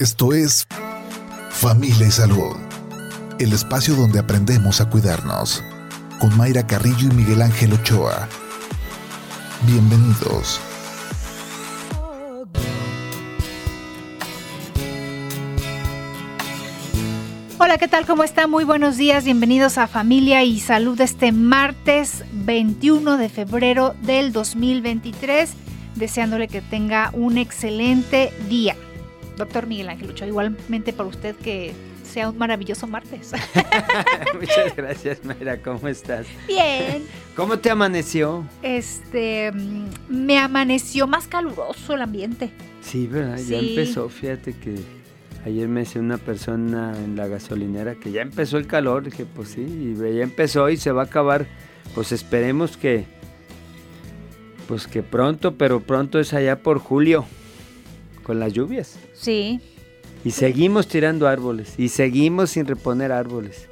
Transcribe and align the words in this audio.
Esto 0.00 0.32
es 0.32 0.68
Familia 1.50 2.06
y 2.06 2.12
Salud, 2.12 2.54
el 3.40 3.52
espacio 3.52 3.96
donde 3.96 4.20
aprendemos 4.20 4.80
a 4.80 4.88
cuidarnos, 4.88 5.64
con 6.20 6.36
Mayra 6.36 6.64
Carrillo 6.64 7.08
y 7.10 7.14
Miguel 7.16 7.42
Ángel 7.42 7.72
Ochoa. 7.72 8.28
Bienvenidos. 9.66 10.60
Hola, 17.58 17.76
¿qué 17.78 17.88
tal? 17.88 18.06
¿Cómo 18.06 18.22
está? 18.22 18.46
Muy 18.46 18.62
buenos 18.62 18.98
días. 18.98 19.24
Bienvenidos 19.24 19.78
a 19.78 19.88
Familia 19.88 20.44
y 20.44 20.60
Salud 20.60 21.00
este 21.00 21.32
martes 21.32 22.22
21 22.30 23.16
de 23.16 23.28
febrero 23.28 23.96
del 24.02 24.32
2023. 24.32 25.50
Deseándole 25.96 26.46
que 26.46 26.62
tenga 26.62 27.10
un 27.14 27.36
excelente 27.36 28.32
día. 28.48 28.76
Doctor 29.38 29.66
Miguel 29.66 29.88
Ángel 29.88 30.10
Ochoa, 30.10 30.26
igualmente 30.26 30.92
para 30.92 31.08
usted 31.08 31.36
que 31.36 31.72
sea 32.08 32.30
un 32.30 32.38
maravilloso 32.38 32.86
martes. 32.86 33.32
Muchas 34.34 34.76
gracias, 34.76 35.24
Mayra. 35.24 35.58
¿Cómo 35.62 35.88
estás? 35.88 36.26
Bien. 36.46 37.04
¿Cómo 37.36 37.58
te 37.58 37.70
amaneció? 37.70 38.44
Este, 38.62 39.52
me 40.08 40.38
amaneció 40.38 41.06
más 41.06 41.28
caluroso 41.28 41.94
el 41.94 42.02
ambiente. 42.02 42.50
Sí, 42.82 43.06
¿verdad? 43.06 43.38
Ya 43.38 43.58
empezó. 43.58 44.08
Fíjate 44.08 44.54
que 44.54 44.76
ayer 45.44 45.68
me 45.68 45.80
decía 45.80 46.00
una 46.00 46.18
persona 46.18 46.94
en 46.96 47.16
la 47.16 47.28
gasolinera 47.28 47.94
que 47.94 48.10
ya 48.10 48.22
empezó 48.22 48.58
el 48.58 48.66
calor. 48.66 49.04
Dije, 49.04 49.24
pues 49.24 49.50
sí, 49.50 49.60
y 49.60 49.94
ya 49.94 50.22
empezó 50.22 50.68
y 50.70 50.76
se 50.76 50.90
va 50.90 51.02
a 51.02 51.06
acabar. 51.06 51.46
Pues 51.94 52.12
esperemos 52.12 52.76
que, 52.76 53.06
pues 54.66 54.86
que 54.86 55.02
pronto, 55.02 55.54
pero 55.54 55.80
pronto 55.80 56.18
es 56.18 56.34
allá 56.34 56.62
por 56.62 56.78
julio, 56.78 57.24
con 58.28 58.38
las 58.38 58.52
lluvias. 58.52 58.96
Sí. 59.14 59.58
Y 60.22 60.32
seguimos 60.32 60.86
tirando 60.86 61.26
árboles 61.26 61.74
y 61.78 61.88
seguimos 61.88 62.50
sin 62.50 62.66
reponer 62.66 63.10
árboles. 63.10 63.68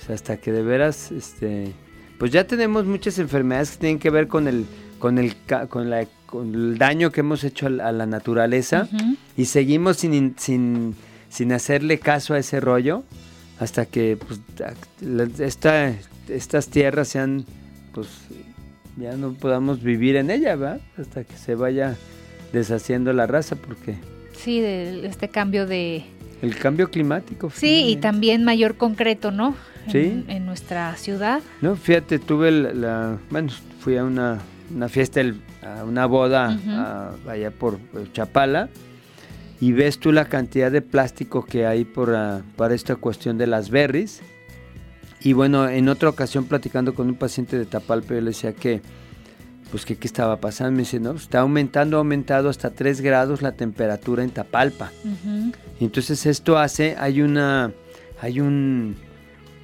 O 0.00 0.04
sea, 0.06 0.14
hasta 0.14 0.38
que 0.38 0.52
de 0.52 0.62
veras, 0.62 1.12
este, 1.12 1.72
pues 2.18 2.32
ya 2.32 2.46
tenemos 2.46 2.86
muchas 2.86 3.18
enfermedades 3.18 3.72
que 3.72 3.76
tienen 3.78 3.98
que 3.98 4.08
ver 4.10 4.26
con 4.26 4.48
el, 4.48 4.64
con 4.98 5.18
el, 5.18 5.34
con 5.68 5.90
la, 5.90 6.06
con 6.24 6.54
el 6.54 6.78
daño 6.78 7.12
que 7.12 7.20
hemos 7.20 7.44
hecho 7.44 7.66
a 7.66 7.70
la, 7.70 7.88
a 7.88 7.92
la 7.92 8.06
naturaleza 8.06 8.88
Ujú. 8.92 9.16
y 9.36 9.44
seguimos 9.44 9.98
sin, 9.98 10.14
in- 10.14 10.34
sin, 10.38 10.94
sin 11.28 11.52
hacerle 11.52 11.98
caso 11.98 12.32
a 12.32 12.38
ese 12.38 12.58
rollo 12.60 13.04
hasta 13.58 13.84
que 13.84 14.16
pues, 14.16 14.40
esta- 15.40 15.94
estas 16.28 16.68
tierras 16.68 17.08
sean, 17.08 17.44
pues 17.92 18.08
ya 18.96 19.14
no 19.16 19.34
podamos 19.34 19.82
vivir 19.82 20.16
en 20.16 20.30
ella, 20.30 20.56
¿verdad? 20.56 20.80
Hasta 20.96 21.24
que 21.24 21.36
se 21.36 21.54
vaya 21.54 21.96
deshaciendo 22.52 23.12
la 23.12 23.26
raza 23.26 23.56
porque 23.56 23.96
Sí, 24.36 24.60
de 24.60 25.06
este 25.06 25.28
cambio 25.28 25.66
de... 25.66 26.04
el 26.42 26.56
cambio 26.56 26.90
climático. 26.90 27.50
Sí, 27.50 27.84
y 27.88 27.96
también 27.96 28.44
mayor 28.44 28.76
concreto, 28.76 29.30
¿no? 29.30 29.54
Sí. 29.90 30.24
en 30.26 30.44
nuestra 30.46 30.96
ciudad. 30.96 31.40
No, 31.62 31.76
fíjate, 31.76 32.18
tuve 32.18 32.50
la, 32.50 32.72
la- 32.72 33.18
bueno, 33.30 33.50
fui 33.78 33.96
a 33.96 34.04
una, 34.04 34.40
una 34.74 34.88
fiesta, 34.88 35.20
el- 35.20 35.40
a 35.62 35.84
una 35.84 36.06
boda 36.06 36.58
a- 36.68 37.12
allá 37.30 37.50
por 37.52 37.74
eh, 37.94 38.06
Chapala 38.12 38.68
y 39.60 39.72
ves 39.72 39.98
tú 39.98 40.10
la 40.12 40.24
cantidad 40.26 40.70
de 40.72 40.82
plástico 40.82 41.44
que 41.44 41.66
hay 41.66 41.84
por, 41.84 42.14
ah, 42.16 42.42
para 42.56 42.74
esta 42.74 42.96
cuestión 42.96 43.38
de 43.38 43.46
las 43.46 43.70
berries. 43.70 44.20
Y 45.22 45.32
bueno, 45.32 45.68
en 45.68 45.88
otra 45.88 46.08
ocasión 46.08 46.44
platicando 46.44 46.94
con 46.94 47.06
un 47.08 47.14
paciente 47.14 47.56
de 47.56 47.64
Tapalpa, 47.64 48.14
yo 48.14 48.20
le 48.20 48.30
decía 48.30 48.52
que, 48.54 48.82
pues 49.70 49.84
que 49.84 49.96
qué 49.96 50.06
estaba 50.06 50.36
pasando. 50.40 50.72
Me 50.72 50.78
dice, 50.80 51.00
no, 51.00 51.12
pues, 51.12 51.24
está 51.24 51.40
aumentando, 51.40 51.96
ha 51.96 52.00
aumentado 52.00 52.48
hasta 52.48 52.70
3 52.70 53.00
grados 53.00 53.42
la 53.42 53.52
temperatura 53.52 54.22
en 54.22 54.30
Tapalpa. 54.30 54.90
Entonces 55.80 56.24
esto 56.26 56.58
hace, 56.58 56.96
hay 56.98 57.20
una, 57.22 57.72
hay 58.20 58.40
un, 58.40 58.96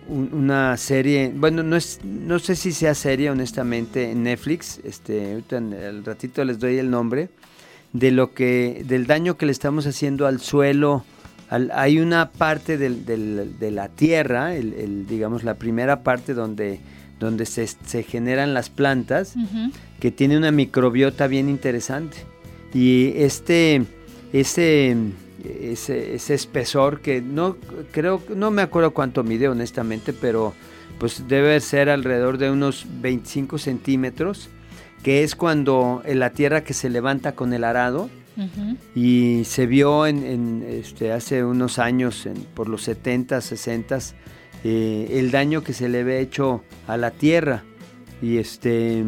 un- 0.09 0.31
una 0.33 0.77
serie, 0.77 1.33
bueno, 1.35 1.63
no 1.63 1.77
es, 1.77 2.01
no 2.05 2.39
sé 2.39 2.57
si 2.57 2.73
sea 2.73 2.95
serie 2.95 3.31
honestamente 3.31 4.11
en 4.11 4.25
Netflix, 4.25 4.81
este, 4.85 5.41
el 5.51 6.05
ratito 6.05 6.45
les 6.45 6.59
doy 6.59 6.79
el 6.79 6.91
nombre, 6.91 7.29
de 7.93 8.11
lo 8.11 8.33
que, 8.35 8.85
del 8.87 9.07
daño 9.07 9.37
que 9.37 9.47
le 9.47 9.53
estamos 9.53 9.87
haciendo 9.87 10.27
al 10.27 10.41
suelo. 10.41 11.05
al- 11.51 11.71
hay 11.75 11.99
una 12.01 12.31
parte 12.31 12.79
del- 12.79 13.05
del- 13.05 13.59
de 13.59 13.71
la 13.71 13.89
tierra, 13.89 14.55
el, 14.57 14.73
el, 14.73 15.07
digamos 15.07 15.45
la 15.45 15.55
primera 15.55 16.03
parte 16.03 16.33
donde, 16.33 16.81
donde 17.23 17.47
se, 17.47 17.67
se 17.67 18.03
generan 18.03 18.53
las 18.55 18.69
plantas, 18.71 19.35
que 20.01 20.11
tiene 20.11 20.37
una 20.37 20.51
microbiota 20.51 21.27
bien 21.27 21.49
interesante. 21.49 22.19
Y 22.75 23.13
este, 23.17 23.85
ese, 24.33 24.97
ese, 25.45 26.15
ese 26.15 26.35
espesor 26.35 27.01
que 27.01 27.21
no 27.23 27.57
creo, 27.93 28.23
no 28.35 28.51
me 28.51 28.63
acuerdo 28.63 28.93
cuánto 28.93 29.23
mide 29.25 29.49
honestamente, 29.49 30.13
pero 30.13 30.53
pues 30.99 31.27
debe 31.29 31.59
ser 31.61 31.89
alrededor 31.91 32.39
de 32.39 32.51
unos 32.51 32.87
25 33.01 33.59
centímetros, 33.59 34.49
que 35.03 35.23
es 35.25 35.35
cuando 35.35 36.01
en 36.05 36.19
la 36.21 36.31
tierra 36.31 36.63
que 36.65 36.75
se 36.75 36.89
levanta 36.91 37.33
con 37.33 37.53
el 37.53 37.65
arado 37.65 38.09
y 38.95 39.43
se 39.45 39.67
vio 39.67 40.07
en, 40.07 40.25
en, 40.25 40.65
este, 40.67 41.13
hace 41.13 41.45
unos 41.45 41.79
años, 41.79 42.25
en- 42.25 42.45
por 42.55 42.69
los 42.69 42.83
70, 42.83 43.41
60, 43.43 43.99
eh, 44.65 45.09
el 45.19 45.31
daño 45.31 45.63
que 45.63 45.73
se 45.73 45.89
le 45.89 46.01
había 46.01 46.19
hecho 46.19 46.63
a 46.87 46.97
la 46.97 47.11
tierra. 47.11 47.65
Y, 48.21 48.37
este, 48.39 49.03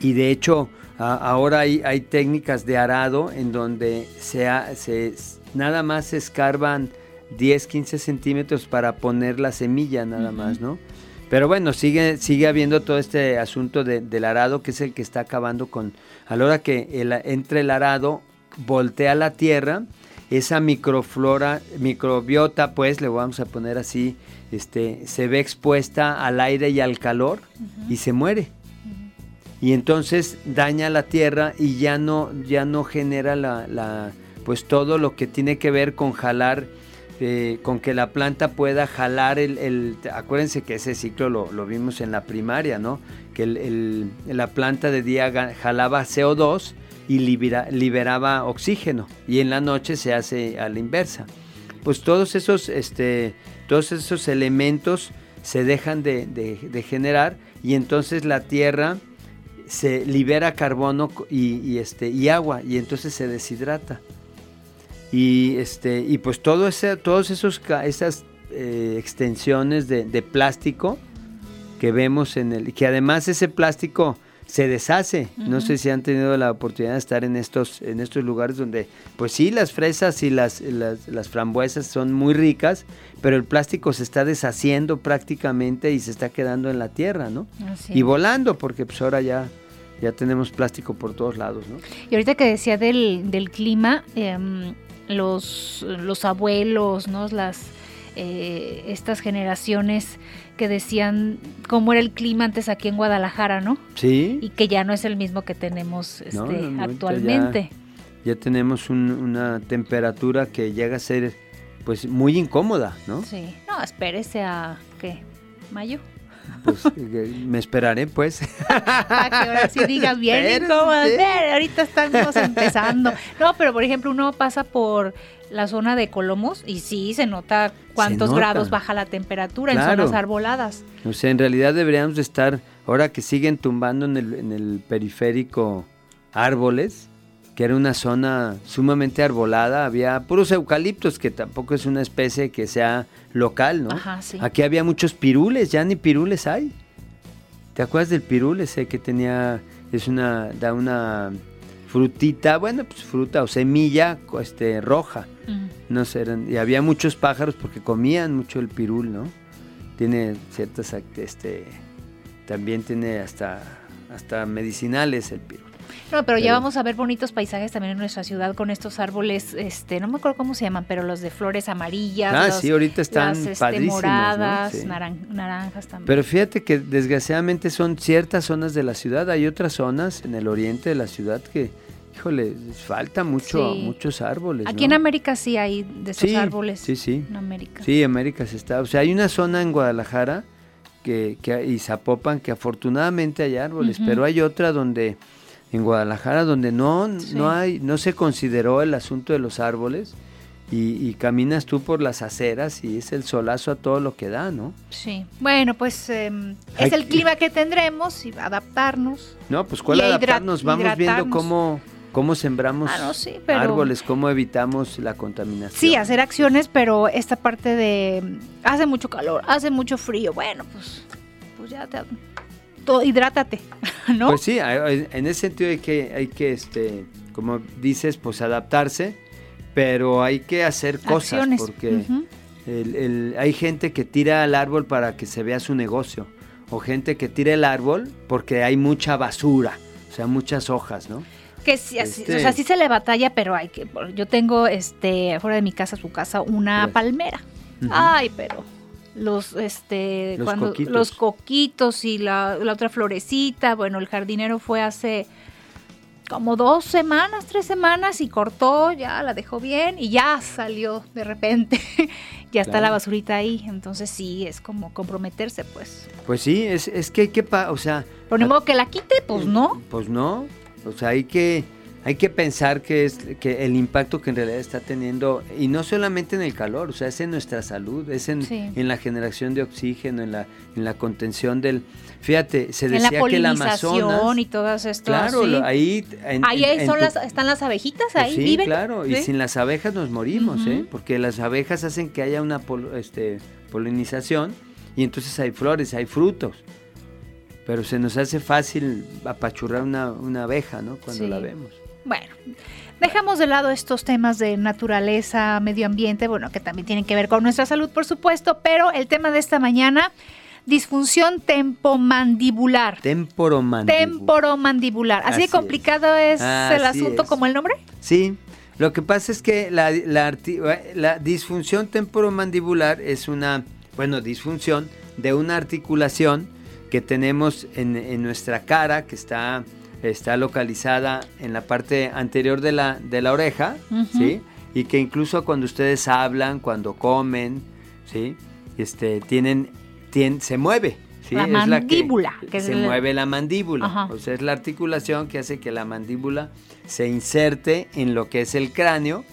y 0.00 0.12
de 0.14 0.30
hecho, 0.30 0.68
a- 0.98 1.14
ahora 1.16 1.60
hay, 1.60 1.82
hay 1.84 2.00
técnicas 2.00 2.64
de 2.66 2.76
arado 2.78 3.30
en 3.32 3.52
donde 3.52 4.08
se, 4.18 4.48
se- 4.76 5.14
nada 5.54 5.82
más 5.82 6.06
se 6.06 6.16
escarban 6.16 6.90
10, 7.38 7.66
15 7.66 7.98
centímetros 7.98 8.66
para 8.66 8.96
poner 8.96 9.40
la 9.40 9.52
semilla, 9.52 10.04
nada 10.06 10.30
más, 10.32 10.60
¿no? 10.60 10.78
Pero 11.30 11.48
bueno, 11.48 11.72
sigue, 11.72 12.16
sigue 12.18 12.46
habiendo 12.46 12.82
todo 12.82 12.98
este 12.98 13.38
asunto 13.38 13.82
de- 13.82 14.00
del 14.00 14.24
arado 14.24 14.62
que 14.62 14.70
es 14.70 14.80
el 14.80 14.92
que 14.92 15.02
está 15.02 15.20
acabando 15.20 15.66
con... 15.66 15.92
A 16.26 16.36
la 16.36 16.44
hora 16.44 16.58
que 16.60 16.88
el- 16.92 17.12
entre 17.24 17.60
el 17.60 17.70
arado 17.70 18.22
voltea 18.66 19.14
la 19.14 19.32
tierra, 19.32 19.82
esa 20.30 20.60
microflora, 20.60 21.60
microbiota, 21.78 22.74
pues 22.74 23.00
le 23.00 23.08
vamos 23.08 23.40
a 23.40 23.44
poner 23.44 23.78
así, 23.78 24.16
este, 24.52 25.06
se 25.06 25.28
ve 25.28 25.40
expuesta 25.40 26.24
al 26.24 26.40
aire 26.40 26.70
y 26.70 26.80
al 26.80 26.98
calor 26.98 27.40
y 27.88 27.96
se 27.96 28.12
muere. 28.12 28.48
Y 29.60 29.72
entonces 29.72 30.36
daña 30.44 30.90
la 30.90 31.04
tierra 31.04 31.54
y 31.58 31.76
ya 31.78 31.98
no, 31.98 32.30
ya 32.46 32.64
no 32.64 32.84
genera 32.84 33.34
la, 33.36 33.66
la- 33.68 34.12
pues 34.44 34.64
todo 34.64 34.98
lo 34.98 35.16
que 35.16 35.26
tiene 35.26 35.56
que 35.56 35.70
ver 35.70 35.94
con 35.94 36.12
jalar, 36.12 36.66
eh, 37.20 37.58
con 37.62 37.78
que 37.80 37.94
la 37.94 38.10
planta 38.10 38.48
pueda 38.48 38.86
jalar 38.86 39.38
el, 39.38 39.56
el- 39.58 39.96
acuérdense 40.12 40.62
que 40.62 40.74
ese 40.74 40.94
ciclo 40.94 41.30
lo, 41.30 41.50
lo 41.52 41.64
vimos 41.64 42.00
en 42.02 42.10
la 42.10 42.24
primaria, 42.24 42.78
¿no? 42.78 43.00
Que 43.32 43.44
el- 43.44 43.56
el- 43.56 44.10
la 44.26 44.48
planta 44.48 44.90
de 44.90 45.02
día 45.02 45.32
jalaba 45.62 46.02
CO2 46.04 46.74
y 47.08 47.18
libera- 47.18 47.68
liberaba 47.70 48.44
oxígeno 48.44 49.06
y 49.28 49.40
en 49.40 49.50
la 49.50 49.60
noche 49.60 49.96
se 49.96 50.14
hace 50.14 50.58
a 50.58 50.68
la 50.68 50.78
inversa. 50.78 51.26
Pues 51.82 52.00
todos 52.00 52.34
esos, 52.34 52.68
este, 52.68 53.34
todos 53.68 53.92
esos 53.92 54.26
elementos 54.28 55.10
se 55.42 55.64
dejan 55.64 56.02
de, 56.02 56.26
de- 56.26 56.82
generar 56.82 57.36
y 57.62 57.74
entonces 57.74 58.24
la 58.24 58.40
tierra 58.40 58.96
se 59.66 60.04
libera 60.06 60.54
carbono 60.54 61.10
y, 61.30 61.78
este, 61.78 62.08
y 62.08 62.28
agua 62.28 62.62
y 62.62 62.78
entonces 62.78 63.12
se 63.14 63.26
deshidrata. 63.28 64.00
Y, 65.12 65.56
este, 65.56 66.00
y 66.00 66.18
pues 66.18 66.42
todo 66.42 66.66
ese, 66.68 66.96
todos 66.96 67.30
esos 67.30 67.60
esas 67.84 68.24
eh, 68.50 68.96
extensiones 68.98 69.86
de, 69.88 70.04
de 70.04 70.22
plástico 70.22 70.98
que 71.80 71.92
vemos 71.92 72.36
en 72.36 72.52
el 72.52 72.72
que 72.74 72.86
además 72.86 73.28
ese 73.28 73.48
plástico 73.48 74.16
se 74.46 74.68
deshace. 74.68 75.28
No 75.36 75.60
sé 75.60 75.78
si 75.78 75.90
han 75.90 76.02
tenido 76.02 76.36
la 76.36 76.50
oportunidad 76.50 76.92
de 76.92 76.98
estar 76.98 77.24
en 77.24 77.36
estos, 77.36 77.82
en 77.82 78.00
estos 78.00 78.24
lugares 78.24 78.56
donde, 78.56 78.86
pues 79.16 79.32
sí, 79.32 79.50
las 79.50 79.72
fresas 79.72 80.22
y 80.22 80.30
las, 80.30 80.60
las, 80.60 81.08
las 81.08 81.28
frambuesas 81.28 81.86
son 81.86 82.12
muy 82.12 82.34
ricas, 82.34 82.84
pero 83.20 83.36
el 83.36 83.44
plástico 83.44 83.92
se 83.92 84.02
está 84.02 84.24
deshaciendo 84.24 84.98
prácticamente 84.98 85.92
y 85.92 86.00
se 86.00 86.10
está 86.10 86.28
quedando 86.28 86.70
en 86.70 86.78
la 86.78 86.88
tierra, 86.88 87.30
¿no? 87.30 87.46
Así 87.68 87.92
Y 87.94 88.02
volando, 88.02 88.58
porque 88.58 88.86
pues 88.86 89.00
ahora 89.02 89.20
ya, 89.20 89.48
ya 90.00 90.12
tenemos 90.12 90.50
plástico 90.50 90.94
por 90.94 91.14
todos 91.14 91.36
lados, 91.36 91.66
¿no? 91.68 91.76
Y 92.10 92.14
ahorita 92.14 92.34
que 92.34 92.44
decía 92.44 92.76
del, 92.76 93.30
del 93.30 93.50
clima, 93.50 94.04
em, 94.14 94.74
los, 95.08 95.84
los 95.88 96.24
abuelos, 96.24 97.08
¿no? 97.08 97.28
Las, 97.28 97.60
eh, 98.16 98.84
estas 98.86 99.20
generaciones 99.20 100.18
que 100.56 100.68
decían 100.68 101.38
cómo 101.68 101.92
era 101.92 102.00
el 102.00 102.10
clima 102.12 102.44
antes 102.44 102.68
aquí 102.68 102.88
en 102.88 102.96
Guadalajara, 102.96 103.60
¿no? 103.60 103.76
Sí. 103.94 104.38
Y 104.40 104.50
que 104.50 104.68
ya 104.68 104.84
no 104.84 104.92
es 104.92 105.04
el 105.04 105.16
mismo 105.16 105.42
que 105.42 105.54
tenemos 105.54 106.20
este, 106.20 106.36
No, 106.36 106.46
no, 106.46 106.82
actualmente. 106.84 107.70
ya 108.24 108.36
tenemos 108.36 108.88
un- 108.90 109.10
una 109.10 109.60
temperatura 109.60 110.46
que 110.46 110.72
llega 110.72 110.96
a 110.96 111.00
ser 111.00 111.34
pues 111.84 112.06
muy 112.06 112.38
incómoda, 112.38 112.96
¿no? 113.06 113.22
Sí. 113.22 113.54
No, 113.68 113.82
espérese 113.82 114.42
a, 114.42 114.78
¿qué? 115.00 115.22
¿Mayo? 115.70 115.98
Pues 116.62 116.82
me 116.96 117.58
esperaré, 117.58 118.06
pues. 118.06 118.40
Para 118.68 119.28
que 119.30 119.36
ahora 119.48 119.68
sí 119.68 119.80
digas 119.86 120.18
bien 120.20 120.62
incómodo. 120.62 120.92
Ahorita 121.52 121.82
estamos 121.82 122.36
empezando. 122.36 123.12
No, 123.40 123.54
pero 123.58 123.72
por 123.72 123.82
ejemplo, 123.84 124.10
uno 124.10 124.32
pasa 124.32 124.62
por 124.64 125.14
la 125.54 125.68
zona 125.68 125.94
de 125.94 126.10
Colomos 126.10 126.64
y 126.66 126.80
sí 126.80 127.14
se 127.14 127.26
nota 127.26 127.72
cuántos 127.94 128.34
grados 128.34 128.70
baja 128.70 128.92
la 128.92 129.06
temperatura 129.06 129.72
en 129.72 129.80
zonas 129.80 130.12
arboladas. 130.12 130.82
O 131.04 131.12
sea, 131.12 131.30
en 131.30 131.38
realidad 131.38 131.72
deberíamos 131.74 132.18
estar, 132.18 132.60
ahora 132.86 133.10
que 133.10 133.22
siguen 133.22 133.56
tumbando 133.56 134.04
en 134.06 134.16
el, 134.16 134.34
en 134.34 134.52
el 134.52 134.82
periférico 134.86 135.86
árboles, 136.32 137.08
que 137.54 137.62
era 137.62 137.76
una 137.76 137.94
zona 137.94 138.56
sumamente 138.66 139.22
arbolada, 139.22 139.86
había 139.86 140.18
puros 140.20 140.50
eucaliptos, 140.50 141.20
que 141.20 141.30
tampoco 141.30 141.74
es 141.74 141.86
una 141.86 142.02
especie 142.02 142.50
que 142.50 142.66
sea 142.66 143.06
local, 143.32 143.84
¿no? 143.84 143.90
Ajá, 143.94 144.20
sí. 144.22 144.38
Aquí 144.40 144.62
había 144.62 144.82
muchos 144.82 145.14
pirules, 145.14 145.70
ya 145.70 145.84
ni 145.84 145.94
pirules 145.94 146.48
hay. 146.48 146.72
¿Te 147.74 147.82
acuerdas 147.82 148.08
del 148.08 148.22
pirul 148.22 148.60
ese 148.60 148.86
que 148.86 148.98
tenía, 148.98 149.60
es 149.92 150.08
una, 150.08 150.48
da 150.60 150.72
una 150.72 151.32
frutita, 151.94 152.56
bueno, 152.56 152.82
pues 152.82 153.04
fruta 153.04 153.44
o 153.44 153.46
semilla 153.46 154.18
este, 154.40 154.80
roja. 154.80 155.28
No 155.88 156.04
sé, 156.04 156.26
y 156.48 156.56
había 156.56 156.82
muchos 156.82 157.14
pájaros 157.14 157.54
porque 157.54 157.80
comían 157.80 158.34
mucho 158.34 158.58
el 158.58 158.66
pirul, 158.66 159.12
¿no? 159.12 159.28
Tiene 159.96 160.34
ciertas, 160.50 160.92
este, 161.16 161.66
también 162.48 162.82
tiene 162.82 163.20
hasta, 163.20 163.62
hasta 164.12 164.44
medicinales 164.44 165.30
el 165.30 165.38
pirul. 165.38 165.70
No, 166.10 166.24
pero, 166.24 166.38
ya 166.38 166.52
vamos 166.52 166.76
a 166.76 166.82
ver 166.82 166.96
bonitos 166.96 167.30
paisajes 167.30 167.70
también 167.70 167.92
en 167.92 167.98
nuestra 167.98 168.24
ciudad 168.24 168.56
con 168.56 168.70
estos 168.70 168.98
árboles, 168.98 169.54
este, 169.54 170.00
no 170.00 170.08
me 170.08 170.16
acuerdo 170.16 170.36
cómo 170.36 170.56
se 170.56 170.64
llaman, 170.64 170.86
pero 170.88 171.04
los 171.04 171.20
de 171.20 171.30
flores 171.30 171.68
amarillas. 171.68 172.34
Ah, 172.34 172.50
sí, 172.50 172.70
ahorita 172.70 173.02
están 173.02 173.44
las, 173.44 173.62
este, 173.62 173.80
moradas, 173.82 174.84
naranjas 174.84 175.86
también. 175.86 176.06
Pero 176.06 176.24
fíjate 176.24 176.64
que 176.64 176.80
desgraciadamente 176.80 177.70
son 177.70 177.98
ciertas 177.98 178.46
zonas 178.46 178.74
de 178.74 178.82
la 178.82 178.94
ciudad, 178.94 179.30
hay 179.30 179.46
otras 179.46 179.74
zonas 179.74 180.24
en 180.24 180.34
el 180.34 180.48
oriente 180.48 180.88
de 180.88 180.96
la 180.96 181.06
ciudad 181.06 181.40
que, 181.40 181.83
híjole, 182.14 182.54
falta 182.86 183.24
mucho, 183.24 183.74
muchos 183.74 184.20
árboles. 184.20 184.66
Aquí 184.66 184.84
en 184.84 184.92
América 184.92 185.36
sí 185.36 185.56
hay 185.56 185.82
de 185.82 186.12
esos 186.12 186.34
árboles. 186.34 186.80
Sí, 186.80 186.96
sí. 186.96 187.24
En 187.28 187.36
América. 187.36 187.82
Sí, 187.82 188.02
América 188.02 188.46
se 188.46 188.56
está. 188.56 188.80
O 188.80 188.86
sea, 188.86 189.00
hay 189.00 189.12
una 189.12 189.28
zona 189.28 189.62
en 189.62 189.72
Guadalajara 189.72 190.44
que, 191.02 191.36
que 191.42 191.64
y 191.66 191.78
Zapopan 191.78 192.40
que 192.40 192.50
afortunadamente 192.50 193.42
hay 193.42 193.56
árboles, 193.56 193.98
pero 194.04 194.24
hay 194.24 194.40
otra 194.40 194.72
donde 194.72 195.16
en 195.72 195.82
Guadalajara 195.82 196.44
donde 196.44 196.70
no, 196.70 197.08
no 197.08 197.50
hay, 197.50 197.80
no 197.80 197.98
se 197.98 198.14
consideró 198.14 198.80
el 198.80 198.94
asunto 198.94 199.32
de 199.32 199.38
los 199.38 199.60
árboles. 199.60 200.14
Y, 200.70 201.14
caminas 201.14 201.66
tú 201.66 201.82
por 201.82 202.02
las 202.02 202.20
aceras 202.20 202.82
y 202.82 202.98
es 202.98 203.12
el 203.12 203.22
solazo 203.22 203.70
a 203.70 203.76
todo 203.76 204.00
lo 204.00 204.16
que 204.16 204.28
da, 204.28 204.50
¿no? 204.50 204.72
Sí. 204.90 205.24
Bueno, 205.38 205.74
pues 205.74 206.10
em, 206.10 206.56
es 206.76 206.92
el 206.92 207.06
clima 207.06 207.36
que 207.36 207.48
tendremos 207.48 208.26
y 208.26 208.32
adaptarnos. 208.32 209.36
No, 209.48 209.64
pues 209.66 209.82
¿cuál 209.82 210.00
adaptarnos? 210.00 210.64
Vamos 210.64 210.96
viendo 210.96 211.30
cómo, 211.30 211.80
cómo 212.14 212.36
sembramos 212.36 212.90
ah, 212.90 213.12
árboles, 213.48 214.02
cómo 214.02 214.30
evitamos 214.30 214.98
la 215.00 215.14
contaminación. 215.14 215.78
Sí, 215.78 215.96
hacer 215.96 216.20
acciones, 216.20 216.68
pero 216.68 217.08
esta 217.08 217.34
parte 217.34 217.74
de 217.74 218.38
hace 218.62 218.86
mucho 218.86 219.10
calor, 219.10 219.42
hace 219.46 219.70
mucho 219.70 219.98
frío, 219.98 220.32
bueno, 220.32 220.64
pues, 220.72 221.02
pues 221.58 221.70
ya 221.70 221.88
te, 221.88 221.98
hidrátate, 223.04 223.60
¿no? 224.16 224.28
Pues 224.28 224.42
sí, 224.42 224.58
en 224.60 225.26
ese 225.26 225.40
sentido 225.40 225.70
hay 225.70 225.78
que, 225.78 226.12
hay 226.14 226.28
que 226.28 226.52
este, 226.52 227.04
como 227.32 227.58
dices, 227.82 228.16
pues 228.16 228.40
adaptarse, 228.40 229.18
pero 229.74 230.22
hay 230.22 230.38
que 230.38 230.64
hacer 230.64 231.00
cosas 231.00 231.48
porque 231.58 232.04
hay 233.36 233.52
gente 233.52 233.92
que 233.92 234.04
tira 234.04 234.44
el 234.44 234.54
árbol 234.54 234.86
para 234.86 235.16
que 235.16 235.26
se 235.26 235.42
vea 235.42 235.58
su 235.58 235.74
negocio, 235.74 236.28
o 236.70 236.78
gente 236.78 237.16
que 237.16 237.28
tira 237.28 237.54
el 237.54 237.64
árbol 237.64 238.08
porque 238.28 238.62
hay 238.62 238.76
mucha 238.76 239.16
basura, 239.16 239.78
o 240.10 240.14
sea, 240.14 240.28
muchas 240.28 240.70
hojas, 240.70 241.10
¿no? 241.10 241.24
Que 241.64 241.76
sí, 241.78 241.98
o 241.98 242.06
sea, 242.06 242.24
este 242.24 242.52
sí 242.52 242.62
se 242.64 242.76
le 242.76 242.88
batalla, 242.88 243.30
pero 243.30 243.54
hay 243.54 243.68
que, 243.68 243.88
yo 244.14 244.26
tengo, 244.26 244.66
este, 244.66 245.38
fuera 245.40 245.56
de 245.56 245.62
mi 245.62 245.72
casa, 245.72 245.96
su 245.96 246.12
casa, 246.12 246.42
una 246.42 246.90
palmera. 246.92 247.40
Ay, 247.90 248.30
pero 248.36 248.64
los 249.14 249.54
este 249.54 250.36
los 250.38 250.44
cuando 250.44 250.68
coquitos. 250.68 250.92
los 250.92 251.12
coquitos 251.12 252.04
y 252.04 252.18
la, 252.18 252.58
otra 252.70 252.88
florecita. 252.88 253.74
Bueno 253.74 253.98
el 253.98 254.06
jardinero 254.06 254.58
fue 254.58 254.82
hace 254.82 255.26
como 256.28 256.56
dos 256.56 256.84
semanas 256.84 257.46
tres 257.46 257.66
semanas 257.66 258.20
y 258.20 258.28
cortó 258.28 258.92
ya 258.92 259.22
la 259.22 259.34
dejó 259.34 259.60
bien 259.60 259.98
y 259.98 260.10
ya 260.10 260.40
salió 260.40 261.04
de 261.14 261.24
repente. 261.24 261.80
Ya 262.54 262.60
está 262.60 262.80
la 262.80 262.88
basurita 262.88 263.34
ahí. 263.34 263.64
Entonces 263.66 264.08
sí 264.08 264.46
es 264.46 264.60
como 264.60 264.94
comprometerse 264.94 265.64
pues. 265.64 266.08
Pues 266.24 266.40
sí 266.40 266.64
es, 266.64 266.86
es 266.86 267.10
que 267.10 267.22
hay 267.22 267.28
que 267.28 267.44
o 267.68 267.76
sea 267.76 268.04
por 268.28 268.38
ni 268.38 268.44
modo 268.44 268.64
que 268.64 268.76
la 268.76 268.86
quite 268.86 269.22
pues 269.26 269.44
no 269.44 269.82
pues 269.90 270.08
no 270.08 270.46
o 270.86 270.92
sea 270.92 271.10
hay 271.10 271.24
que 271.24 271.64
hay 272.04 272.16
que 272.16 272.28
pensar 272.28 272.82
que 272.82 273.06
es 273.06 273.18
que 273.40 273.64
el 273.64 273.74
impacto 273.74 274.20
que 274.20 274.28
en 274.28 274.36
realidad 274.36 274.58
está 274.58 274.80
teniendo, 274.80 275.42
y 275.58 275.68
no 275.68 275.82
solamente 275.82 276.36
en 276.36 276.42
el 276.42 276.52
calor, 276.52 276.90
o 276.90 276.92
sea, 276.92 277.08
es 277.08 277.18
en 277.22 277.30
nuestra 277.30 277.62
salud, 277.62 278.10
es 278.10 278.28
en, 278.28 278.46
en 278.50 278.88
la 278.88 278.98
generación 278.98 279.54
de 279.54 279.62
oxígeno, 279.62 280.22
en 280.22 280.30
la, 280.30 280.46
en 280.76 280.84
la 280.84 280.94
contención 280.94 281.62
del... 281.62 281.82
Fíjate, 282.20 282.74
se 282.74 282.90
decía 282.90 283.22
que 283.26 283.36
el 283.36 283.46
Amazonas... 283.46 284.36
y 284.36 284.44
todas 284.44 284.84
estas... 284.84 285.32
Claro, 285.32 285.64
ahí... 285.64 286.04
ahí 286.42 286.86
son 286.86 287.00
las, 287.00 287.16
están 287.16 287.46
las 287.46 287.62
abejitas, 287.62 288.08
pues 288.12 288.24
ahí 288.24 288.34
sí, 288.36 288.58
claro, 288.58 289.06
y 289.06 289.16
sin 289.16 289.38
las 289.38 289.56
abejas 289.56 289.94
nos 289.94 290.10
morimos, 290.10 290.66
¿eh? 290.66 290.84
Porque 290.90 291.18
las 291.18 291.40
abejas 291.40 291.84
hacen 291.84 292.10
que 292.10 292.20
haya 292.20 292.42
una 292.42 292.60
este, 292.96 293.38
polinización 293.72 294.52
y 294.94 295.04
entonces 295.04 295.38
hay 295.40 295.52
flores, 295.52 295.94
hay 295.94 296.04
frutos 296.04 296.54
pero 297.66 297.84
se 297.84 297.98
nos 297.98 298.16
hace 298.16 298.40
fácil 298.40 299.04
apachurrar 299.24 299.82
una, 299.82 300.12
una 300.12 300.44
abeja, 300.44 300.82
¿no? 300.82 300.96
Cuando 300.96 301.26
la 301.26 301.38
vemos. 301.38 301.70
Bueno, 302.04 302.26
dejamos 303.00 303.38
de 303.38 303.46
lado 303.46 303.70
estos 303.70 304.04
temas 304.04 304.38
de 304.38 304.56
naturaleza, 304.56 305.58
medio 305.60 305.86
ambiente, 305.86 306.28
bueno, 306.28 306.50
que 306.50 306.60
también 306.60 306.86
tienen 306.86 307.04
que 307.04 307.14
ver 307.14 307.28
con 307.28 307.42
nuestra 307.42 307.64
salud, 307.64 307.88
por 307.88 308.04
supuesto, 308.04 308.58
pero 308.62 308.92
el 308.92 309.06
tema 309.06 309.30
de 309.30 309.38
esta 309.38 309.58
mañana, 309.58 310.12
disfunción 310.66 311.40
tempomandibular. 311.40 313.00
Temporomandibular. 313.00 314.08
Temporomandibular. 314.08 315.22
¿Así, 315.24 315.42
de 315.42 315.48
complicado 315.48 316.14
es, 316.14 316.42
el 316.42 316.84
asunto 316.84 317.24
como 317.24 317.46
el 317.46 317.54
nombre? 317.54 317.74
Sí. 318.00 318.36
Lo 318.76 318.92
que 318.92 319.02
pasa 319.02 319.30
es 319.32 319.40
que 319.40 319.70
la, 319.70 319.90
la 319.92 321.18
disfunción 321.20 321.86
temporomandibular 321.86 323.00
es 323.00 323.28
una, 323.28 323.64
bueno, 323.96 324.20
disfunción 324.20 324.90
de 325.16 325.32
una 325.32 325.56
articulación 325.56 326.53
que 326.94 327.00
tenemos 327.00 327.66
en, 327.74 327.96
en 327.96 328.22
nuestra 328.22 328.60
cara, 328.66 329.04
que 329.04 329.16
está 329.16 329.64
está 330.00 330.36
localizada 330.36 331.22
en 331.40 331.52
la 331.52 331.62
parte 331.62 332.08
anterior 332.14 332.60
de 332.60 332.70
la, 332.70 333.00
de 333.02 333.20
la 333.20 333.32
oreja, 333.32 333.76
¿sí? 334.16 334.40
Y 334.74 334.84
que 334.84 335.00
incluso 335.00 335.44
cuando 335.44 335.66
ustedes 335.66 336.06
hablan, 336.06 336.60
cuando 336.60 336.92
comen, 336.92 337.64
¿sí? 338.06 338.36
Este, 338.78 339.20
tienen, 339.20 339.70
se 340.40 340.56
mueve, 340.56 340.96
¿sí? 341.28 341.34
La 341.34 341.48
mandíbula. 341.48 342.34
que 342.48 342.60
se 342.60 342.76
mueve 342.76 343.12
la 343.12 343.26
mandíbula. 343.26 344.06
O 344.12 344.18
sea, 344.18 344.34
es 344.34 344.40
la 344.40 344.52
articulación 344.52 345.26
que 345.26 345.40
hace 345.40 345.58
que 345.58 345.72
la 345.72 345.84
mandíbula 345.84 346.52
se 346.86 347.08
inserte 347.08 347.88
en 347.96 348.14
lo 348.14 348.28
que 348.28 348.42
es 348.42 348.54
el 348.54 348.72
cráneo, 348.72 349.24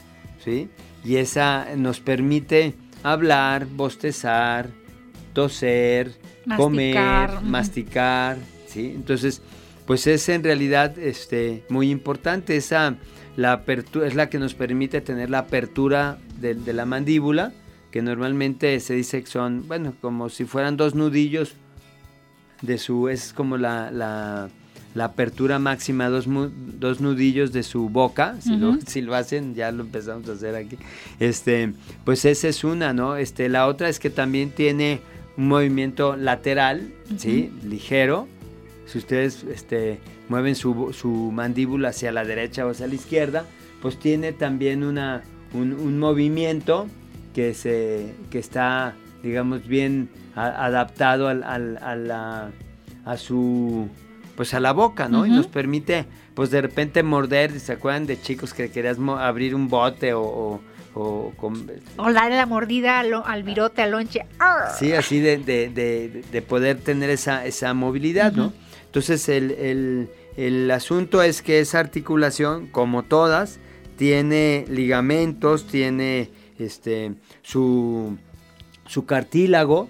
¿sí? 0.44 0.68
Y 1.04 1.18
esa 1.18 1.68
nos 1.76 2.00
permite 2.00 2.74
hablar, 3.04 3.68
bostezar, 3.68 4.72
toser, 5.34 6.21
comer, 6.58 7.42
masticar, 7.44 8.38
¿sí? 8.68 8.92
Entonces, 8.96 9.42
pues 9.86 10.08
es 10.08 10.30
en 10.30 10.44
realidad 10.44 10.98
este, 10.98 11.64
muy 11.70 11.92
importante. 11.92 12.56
Esa, 12.56 12.96
la 13.36 13.54
apertura, 13.54 14.08
es 14.08 14.16
la 14.16 14.30
que 14.30 14.40
nos 14.40 14.54
permite 14.54 15.02
tener 15.02 15.30
la 15.30 15.40
apertura 15.40 16.18
de, 16.40 16.56
la 16.74 16.86
mandíbula, 16.86 17.54
que 17.92 18.02
normalmente 18.02 18.80
se 18.80 18.94
dice 18.94 19.22
que 19.22 19.28
son, 19.28 19.68
bueno, 19.68 19.94
como 20.02 20.30
si 20.30 20.46
fueran 20.46 20.78
dos 20.78 20.96
nudillos 20.96 21.56
de 22.62 22.78
su, 22.78 23.10
es 23.10 23.34
como 23.34 23.58
la, 23.58 23.92
la, 23.92 24.50
apertura 25.04 25.60
máxima, 25.60 26.10
dos, 26.10 26.26
dos, 26.28 27.02
nudillos 27.02 27.52
de 27.54 27.64
su 27.64 27.90
boca, 27.90 28.36
si, 28.40 28.56
lo, 28.56 28.78
si, 28.86 29.02
lo, 29.02 29.16
hacen, 29.16 29.56
ya 29.56 29.72
lo 29.72 29.84
empezamos 29.84 30.28
a 30.30 30.34
hacer 30.34 30.56
aquí, 30.56 30.78
este, 31.20 31.74
pues 32.06 32.26
esa 32.26 32.48
es 32.48 32.64
una, 32.64 32.94
¿no? 32.94 33.16
Este, 33.16 33.50
la 33.50 33.68
otra 33.68 33.90
es 33.90 34.00
que 34.00 34.10
también 34.10 34.52
tiene 34.52 35.02
un 35.42 35.48
movimiento 35.48 36.16
lateral, 36.16 36.94
¿sí? 37.18 37.52
Ligero, 37.64 38.28
si 38.86 39.00
ustedes 39.00 39.44
este, 39.52 40.00
mueven 40.30 40.54
su, 40.54 41.32
mandíbula 41.34 41.90
hacia 41.90 42.12
la 42.12 42.24
derecha 42.24 42.64
o 42.64 42.70
hacia 42.70 42.86
la 42.86 42.94
izquierda, 42.94 43.46
pues 43.82 43.98
tiene 43.98 44.34
también 44.34 44.84
una, 44.84 45.24
un, 45.56 45.98
movimiento 45.98 46.86
que, 47.34 47.56
se, 47.56 48.14
que 48.30 48.38
está, 48.38 48.94
digamos, 49.24 49.68
bien 49.68 50.10
adaptado 50.36 51.28
al, 51.28 51.44
a, 51.44 51.96
la, 51.96 52.52
a 53.04 53.18
su 53.18 53.90
pues 54.36 54.54
a 54.54 54.60
la 54.60 54.74
boca, 54.74 55.10
¿no? 55.10 55.26
Y 55.26 55.32
nos 55.32 55.48
permite, 55.48 56.06
pues 56.36 56.52
de 56.52 56.62
repente 56.62 57.02
morder, 57.02 57.60
¿se 57.60 57.74
acuerdan 57.74 58.06
de 58.06 58.22
chicos 58.22 58.54
que 58.54 58.70
querías 58.70 58.98
abrir 59.18 59.56
un 59.56 59.70
bote 59.70 60.14
o, 60.14 60.22
o, 60.22 60.62
con, 60.94 61.72
o 61.98 62.12
darle 62.12 62.38
la 62.38 62.46
mordida 62.46 63.00
al, 63.00 63.14
al 63.14 63.44
virote, 63.44 63.82
al 63.82 63.92
lonche. 63.92 64.26
Sí, 64.78 64.92
así 64.94 65.20
de, 65.20 65.38
de, 65.38 65.70
de, 65.70 66.24
de, 66.32 66.42
poder 66.42 66.80
tener 66.80 67.10
esa, 67.10 67.46
esa 67.46 67.74
movilidad, 67.74 68.34
¿no? 68.34 68.54
Entonces 68.86 69.30
el, 69.30 69.52
el, 69.52 70.10
el, 70.36 70.70
asunto 70.70 71.24
es 71.24 71.42
que 71.42 71.60
esa 71.60 71.80
articulación, 71.80 72.68
como 72.68 73.04
todas, 73.04 73.60
tiene 73.96 74.66
ligamentos, 74.68 75.66
tiene 75.68 76.30
este, 76.60 77.14
su, 77.42 78.18
su 78.86 79.06
cartílago 79.06 79.90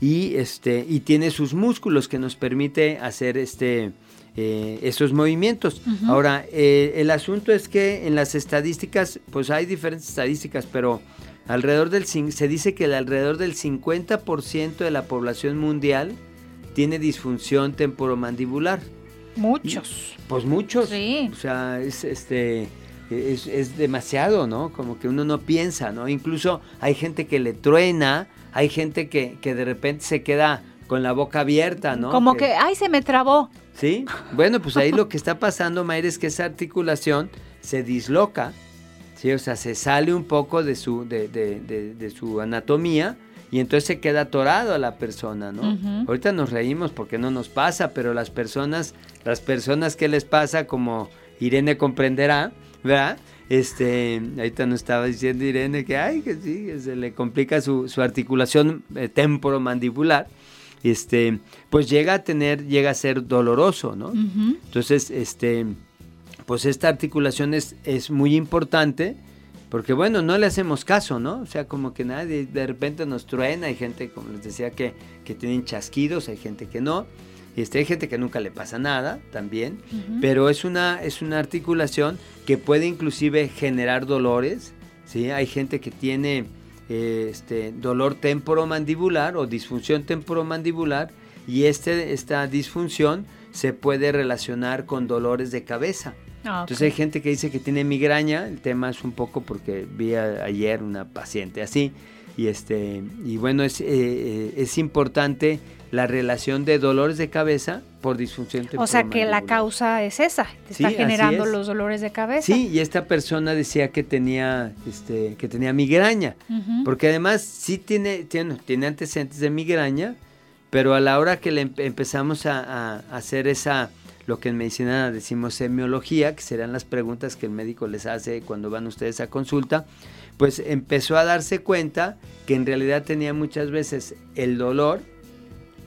y, 0.00 0.36
este, 0.36 0.84
y 0.88 1.00
tiene 1.00 1.30
sus 1.30 1.54
músculos 1.54 2.06
que 2.06 2.18
nos 2.20 2.36
permite 2.36 2.98
hacer 2.98 3.36
este, 3.36 3.92
eh, 4.40 4.78
esos 4.82 5.12
movimientos. 5.12 5.82
Ahora, 6.06 6.46
eh, 6.52 6.92
el 6.94 7.10
asunto 7.10 7.50
es 7.50 7.68
que 7.68 8.06
en 8.06 8.14
las 8.14 8.36
estadísticas, 8.36 9.18
pues 9.32 9.50
hay 9.50 9.66
diferentes 9.66 10.08
estadísticas, 10.08 10.64
pero 10.64 11.02
alrededor 11.48 11.90
del 11.90 12.06
se 12.06 12.46
dice 12.46 12.72
que 12.72 12.84
alrededor 12.84 13.36
del 13.36 13.56
50% 13.56 14.76
de 14.76 14.90
la 14.92 15.06
población 15.06 15.58
mundial 15.58 16.12
tiene 16.72 17.00
disfunción 17.00 17.72
temporomandibular. 17.72 18.78
Muchos. 19.34 20.14
pues 20.28 20.44
muchos. 20.44 20.90
Sí. 20.90 21.30
O 21.32 21.36
sea, 21.36 21.80
es 21.80 22.04
este 22.04 22.68
es, 23.10 23.48
es, 23.48 23.76
demasiado, 23.76 24.46
¿no? 24.46 24.72
Como 24.72 25.00
que 25.00 25.08
uno 25.08 25.24
no 25.24 25.40
piensa, 25.40 25.90
¿no? 25.90 26.08
Incluso 26.08 26.60
hay 26.80 26.94
gente 26.94 27.26
que 27.26 27.40
le 27.40 27.54
truena, 27.54 28.28
hay 28.52 28.68
gente 28.68 29.08
que, 29.08 29.36
que 29.40 29.56
de 29.56 29.64
repente 29.64 30.04
se 30.04 30.22
queda 30.22 30.62
con 30.88 31.04
la 31.04 31.12
boca 31.12 31.40
abierta, 31.40 31.94
¿no? 31.94 32.10
Como 32.10 32.34
que, 32.34 32.54
ay, 32.54 32.74
se 32.74 32.88
me 32.88 33.02
trabó. 33.02 33.50
Sí, 33.74 34.04
bueno, 34.32 34.60
pues 34.60 34.76
ahí 34.76 34.90
lo 34.90 35.08
que 35.08 35.16
está 35.16 35.38
pasando, 35.38 35.84
Mayra, 35.84 36.08
es 36.08 36.18
que 36.18 36.26
esa 36.26 36.44
articulación 36.46 37.30
se 37.60 37.84
disloca, 37.84 38.52
¿sí? 39.14 39.30
O 39.30 39.38
sea, 39.38 39.54
se 39.54 39.76
sale 39.76 40.12
un 40.12 40.24
poco 40.24 40.64
de 40.64 40.74
su, 40.74 41.06
de, 41.06 41.28
de, 41.28 41.60
de, 41.60 41.94
de 41.94 42.10
su 42.10 42.40
anatomía 42.40 43.16
y 43.52 43.60
entonces 43.60 43.86
se 43.86 44.00
queda 44.00 44.22
atorado 44.22 44.74
a 44.74 44.78
la 44.78 44.96
persona, 44.96 45.52
¿no? 45.52 45.62
Uh 45.62 45.74
-huh. 45.76 46.08
Ahorita 46.08 46.32
nos 46.32 46.50
reímos 46.50 46.90
porque 46.90 47.18
no 47.18 47.30
nos 47.30 47.48
pasa, 47.48 47.92
pero 47.94 48.12
las 48.14 48.30
personas, 48.30 48.94
las 49.24 49.40
personas 49.40 49.94
que 49.94 50.08
les 50.08 50.24
pasa, 50.24 50.66
como 50.66 51.08
Irene 51.38 51.76
comprenderá, 51.76 52.50
¿verdad? 52.82 53.18
Este, 53.48 54.20
ahorita 54.36 54.66
nos 54.66 54.80
estaba 54.80 55.06
diciendo 55.06 55.44
Irene 55.44 55.84
que, 55.84 55.96
ay, 55.96 56.20
que 56.20 56.34
sí, 56.34 56.66
que 56.66 56.78
se 56.80 56.96
le 56.96 57.14
complica 57.14 57.60
su, 57.60 57.88
su 57.88 58.02
articulación 58.02 58.82
eh, 58.94 59.08
temporomandibular 59.08 60.26
este, 60.82 61.38
pues 61.70 61.88
llega 61.88 62.14
a 62.14 62.18
tener, 62.24 62.66
llega 62.66 62.90
a 62.90 62.94
ser 62.94 63.26
doloroso, 63.26 63.96
¿no? 63.96 64.08
Uh 64.08 64.14
-huh. 64.14 64.56
Entonces, 64.66 65.10
este, 65.10 65.66
pues 66.46 66.64
esta 66.64 66.88
articulación 66.88 67.54
es, 67.54 67.76
es 67.84 68.10
muy 68.10 68.34
importante 68.34 69.16
porque, 69.70 69.92
bueno, 69.92 70.22
no 70.22 70.38
le 70.38 70.46
hacemos 70.46 70.84
caso, 70.84 71.20
¿no? 71.20 71.40
O 71.42 71.46
sea, 71.46 71.66
como 71.66 71.92
que 71.92 72.04
nadie 72.04 72.46
de 72.46 72.66
repente 72.66 73.04
nos 73.04 73.26
truena, 73.26 73.66
hay 73.66 73.74
gente, 73.74 74.08
como 74.10 74.30
les 74.30 74.42
decía, 74.42 74.70
que, 74.70 74.94
que 75.24 75.34
tienen 75.34 75.64
chasquidos, 75.64 76.28
hay 76.28 76.38
gente 76.38 76.66
que 76.66 76.80
no. 76.80 77.06
Este, 77.54 77.78
hay 77.78 77.84
gente 77.84 78.08
que 78.08 78.18
nunca 78.18 78.40
le 78.40 78.50
pasa 78.50 78.78
nada 78.78 79.18
también, 79.32 79.80
uh 79.92 79.96
-huh. 79.96 80.18
pero 80.20 80.48
es 80.48 80.64
una, 80.64 81.02
es 81.02 81.22
una 81.22 81.38
articulación 81.38 82.16
que 82.46 82.56
puede 82.56 82.86
inclusive 82.86 83.48
generar 83.48 84.06
dolores, 84.06 84.72
¿sí? 85.04 85.30
Hay 85.30 85.46
gente 85.46 85.80
que 85.80 85.90
tiene 85.90 86.44
este, 86.88 87.72
dolor 87.72 88.14
temporomandibular 88.14 89.36
o 89.36 89.46
disfunción 89.46 90.04
temporomandibular 90.04 91.10
y 91.46 91.64
este, 91.64 92.12
esta 92.12 92.46
disfunción 92.46 93.26
se 93.52 93.72
puede 93.72 94.12
relacionar 94.12 94.86
con 94.86 95.06
dolores 95.06 95.50
de 95.50 95.64
cabeza. 95.64 96.14
Ah, 96.44 96.62
okay. 96.62 96.74
Entonces 96.74 96.82
hay 96.82 96.92
gente 96.92 97.22
que 97.22 97.30
dice 97.30 97.50
que 97.50 97.58
tiene 97.58 97.84
migraña, 97.84 98.46
el 98.46 98.60
tema 98.60 98.90
es 98.90 99.02
un 99.02 99.12
poco 99.12 99.40
porque 99.40 99.86
vi 99.90 100.14
a, 100.14 100.44
ayer 100.44 100.82
una 100.82 101.04
paciente 101.06 101.62
así 101.62 101.92
y 102.36 102.46
este 102.46 103.02
y 103.24 103.36
bueno 103.36 103.64
es, 103.64 103.80
eh, 103.80 104.54
es 104.56 104.78
importante 104.78 105.58
la 105.90 106.06
relación 106.06 106.64
de 106.64 106.78
dolores 106.78 107.16
de 107.16 107.30
cabeza 107.30 107.82
por 108.00 108.16
disfunción 108.16 108.68
O 108.76 108.86
sea 108.86 109.04
que 109.04 109.24
la 109.24 109.42
causa 109.42 110.02
es 110.04 110.20
esa, 110.20 110.46
te 110.68 110.74
sí, 110.74 110.84
está 110.84 110.96
generando 110.96 111.46
los 111.46 111.66
dolores 111.66 112.00
de 112.00 112.12
cabeza. 112.12 112.42
Sí, 112.42 112.68
y 112.68 112.80
esta 112.80 113.06
persona 113.06 113.54
decía 113.54 113.88
que 113.88 114.02
tenía, 114.02 114.72
este, 114.86 115.34
que 115.36 115.48
tenía 115.48 115.72
migraña, 115.72 116.36
uh 116.48 116.54
-huh. 116.54 116.84
porque 116.84 117.08
además 117.08 117.42
sí 117.42 117.78
tiene, 117.78 118.24
tiene, 118.24 118.56
tiene, 118.64 118.86
antecedentes 118.86 119.40
de 119.40 119.50
migraña, 119.50 120.14
pero 120.70 120.94
a 120.94 121.00
la 121.00 121.18
hora 121.18 121.38
que 121.38 121.50
le 121.50 121.62
empezamos 121.62 122.46
a, 122.46 122.60
a, 122.96 122.98
hacer 123.10 123.48
esa, 123.48 123.90
lo 124.26 124.38
que 124.38 124.50
en 124.50 124.58
medicina 124.58 125.10
decimos 125.10 125.54
semiología, 125.54 126.36
que 126.36 126.42
serán 126.42 126.72
las 126.72 126.84
preguntas 126.84 127.34
que 127.34 127.46
el 127.46 127.52
médico 127.52 127.88
les 127.88 128.06
hace 128.06 128.42
cuando 128.42 128.68
van 128.68 128.86
ustedes 128.86 129.20
a 129.20 129.28
consulta, 129.28 129.86
pues 130.36 130.62
empezó 130.64 131.16
a 131.16 131.24
darse 131.24 131.60
cuenta 131.60 132.16
que 132.46 132.54
en 132.54 132.64
realidad 132.64 133.02
tenía 133.02 133.34
muchas 133.34 133.70
veces 133.70 134.14
el 134.36 134.56
dolor, 134.56 135.00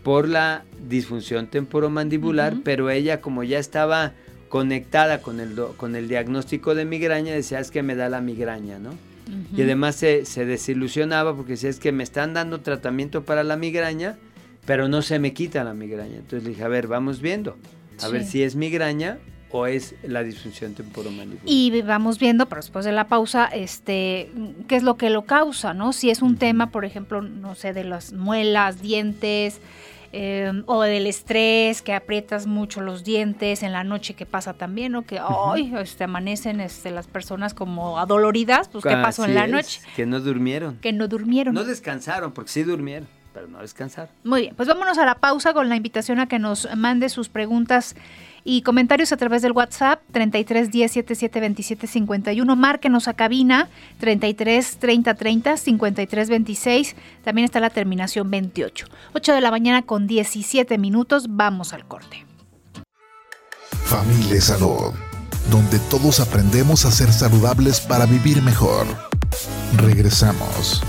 por 0.03 0.27
la 0.27 0.63
disfunción 0.87 1.47
temporomandibular, 1.47 2.53
uh 2.53 2.57
-huh. 2.57 2.61
pero 2.63 2.89
ella 2.89 3.21
como 3.21 3.43
ya 3.43 3.59
estaba 3.59 4.13
conectada 4.49 5.21
con 5.21 5.39
el, 5.39 5.55
con 5.77 5.95
el 5.95 6.07
diagnóstico 6.07 6.75
de 6.75 6.85
migraña, 6.85 7.33
decía, 7.33 7.59
es 7.59 7.71
que 7.71 7.83
me 7.83 7.95
da 7.95 8.09
la 8.09 8.19
migraña, 8.19 8.79
¿no? 8.79 8.89
Uh 8.91 8.93
-huh. 9.31 9.57
Y 9.57 9.61
además 9.61 9.95
se, 9.95 10.25
se, 10.25 10.45
desilusionaba 10.45 11.35
porque 11.35 11.53
decía, 11.53 11.69
es 11.69 11.79
que 11.79 11.91
me 11.91 12.03
están 12.03 12.33
dando 12.33 12.59
tratamiento 12.59 13.23
para 13.23 13.43
la 13.43 13.55
migraña, 13.55 14.17
pero 14.65 14.87
no 14.87 15.01
se 15.01 15.19
me 15.19 15.33
quita 15.33 15.63
la 15.63 15.73
migraña. 15.73 16.17
Entonces 16.17 16.43
le 16.43 16.49
dije, 16.49 16.63
a 16.63 16.67
ver, 16.67 16.87
vamos 16.87 17.21
viendo, 17.21 17.55
a 17.99 18.07
sí. 18.07 18.11
ver 18.11 18.25
si 18.25 18.43
es 18.43 18.55
migraña 18.55 19.19
o 19.51 19.67
es 19.67 19.95
la 20.03 20.23
disfunción 20.23 20.73
temporomandibular. 20.73 21.43
Y 21.45 21.81
vamos 21.81 22.19
viendo, 22.19 22.47
pero 22.47 22.61
después 22.61 22.85
de 22.85 22.91
la 22.91 23.07
pausa, 23.07 23.45
este, 23.45 24.31
qué 24.67 24.75
es 24.75 24.83
lo 24.83 24.97
que 24.97 25.09
lo 25.09 25.23
causa, 25.23 25.73
¿no? 25.73 25.93
Si 25.93 26.09
es 26.09 26.21
un 26.21 26.31
uh 26.31 26.35
-huh. 26.35 26.39
tema, 26.39 26.71
por 26.71 26.85
ejemplo, 26.85 27.21
no 27.21 27.55
sé, 27.55 27.73
de 27.73 27.83
las 27.83 28.13
muelas, 28.13 28.81
dientes, 28.81 29.61
eh, 30.13 30.51
o 30.65 30.81
del 30.81 31.07
estrés, 31.07 31.81
que 31.81 31.93
aprietas 31.93 32.45
mucho 32.45 32.81
los 32.81 33.03
dientes 33.03 33.63
en 33.63 33.71
la 33.71 33.83
noche 33.83 34.13
que 34.13 34.25
pasa 34.25 34.53
también, 34.53 34.91
¿no? 34.91 35.03
Que 35.03 35.21
hoy 35.21 35.73
este, 35.77 36.03
amanecen 36.03 36.59
este, 36.59 36.91
las 36.91 37.07
personas 37.07 37.53
como 37.53 37.97
adoloridas, 37.97 38.67
pues 38.67 38.83
¿qué 38.83 38.95
pasó 38.95 39.25
en 39.25 39.35
la 39.35 39.47
noche? 39.47 39.79
Es, 39.79 39.95
que 39.95 40.05
no 40.05 40.19
durmieron. 40.19 40.77
Que 40.77 40.91
no 40.91 41.07
durmieron. 41.07 41.53
No 41.53 41.63
descansaron, 41.63 42.33
porque 42.33 42.51
sí 42.51 42.63
durmieron, 42.63 43.07
pero 43.33 43.47
no 43.47 43.59
descansaron. 43.59 44.13
Muy 44.23 44.41
bien, 44.41 44.55
pues 44.55 44.67
vámonos 44.67 44.97
a 44.97 45.05
la 45.05 45.15
pausa 45.15 45.53
con 45.53 45.69
la 45.69 45.75
invitación 45.75 46.19
a 46.19 46.27
que 46.27 46.39
nos 46.39 46.67
mande 46.75 47.07
sus 47.09 47.29
preguntas 47.29 47.95
y 48.43 48.61
comentarios 48.61 49.11
a 49.11 49.17
través 49.17 49.41
del 49.41 49.51
WhatsApp 49.51 50.01
33 50.11 50.71
10 50.71 50.91
77 50.91 51.39
27 51.39 51.87
51. 51.87 52.55
Márquenos 52.55 53.07
a 53.07 53.13
cabina 53.13 53.69
33 53.99 54.77
30 54.77 55.13
30 55.13 55.57
53 55.57 56.29
26. 56.29 56.95
También 57.23 57.45
está 57.45 57.59
la 57.59 57.69
terminación 57.69 58.31
28. 58.31 58.87
8 59.13 59.33
de 59.33 59.41
la 59.41 59.51
mañana 59.51 59.81
con 59.83 60.07
17 60.07 60.77
minutos. 60.77 61.25
Vamos 61.29 61.73
al 61.73 61.85
corte. 61.85 62.25
Familia 63.85 64.39
Salud, 64.39 64.93
donde 65.49 65.77
todos 65.89 66.19
aprendemos 66.19 66.85
a 66.85 66.91
ser 66.91 67.11
saludables 67.11 67.81
para 67.81 68.05
vivir 68.05 68.41
mejor. 68.41 68.87
Regresamos. 69.77 70.81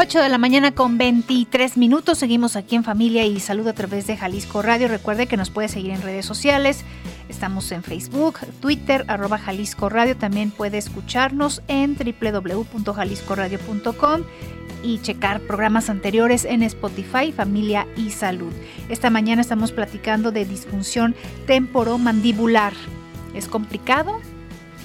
8 0.00 0.20
de 0.20 0.28
la 0.28 0.38
mañana 0.38 0.70
con 0.70 0.96
23 0.96 1.76
minutos. 1.76 2.18
Seguimos 2.18 2.54
aquí 2.54 2.76
en 2.76 2.84
Familia 2.84 3.26
y 3.26 3.40
Salud 3.40 3.66
a 3.66 3.72
través 3.72 4.06
de 4.06 4.16
Jalisco 4.16 4.62
Radio. 4.62 4.86
Recuerde 4.86 5.26
que 5.26 5.36
nos 5.36 5.50
puede 5.50 5.66
seguir 5.66 5.90
en 5.90 6.02
redes 6.02 6.24
sociales. 6.24 6.84
Estamos 7.28 7.72
en 7.72 7.82
Facebook, 7.82 8.38
Twitter, 8.60 9.04
arroba 9.08 9.38
Jalisco 9.38 9.88
Radio. 9.88 10.16
También 10.16 10.52
puede 10.52 10.78
escucharnos 10.78 11.62
en 11.66 11.96
www.jaliscoradio.com 11.96 14.22
y 14.84 15.00
checar 15.00 15.40
programas 15.40 15.90
anteriores 15.90 16.44
en 16.44 16.62
Spotify, 16.62 17.32
Familia 17.32 17.88
y 17.96 18.10
Salud. 18.10 18.52
Esta 18.88 19.10
mañana 19.10 19.40
estamos 19.40 19.72
platicando 19.72 20.30
de 20.30 20.44
disfunción 20.44 21.16
temporomandibular. 21.48 22.72
¿Es 23.34 23.48
complicado? 23.48 24.20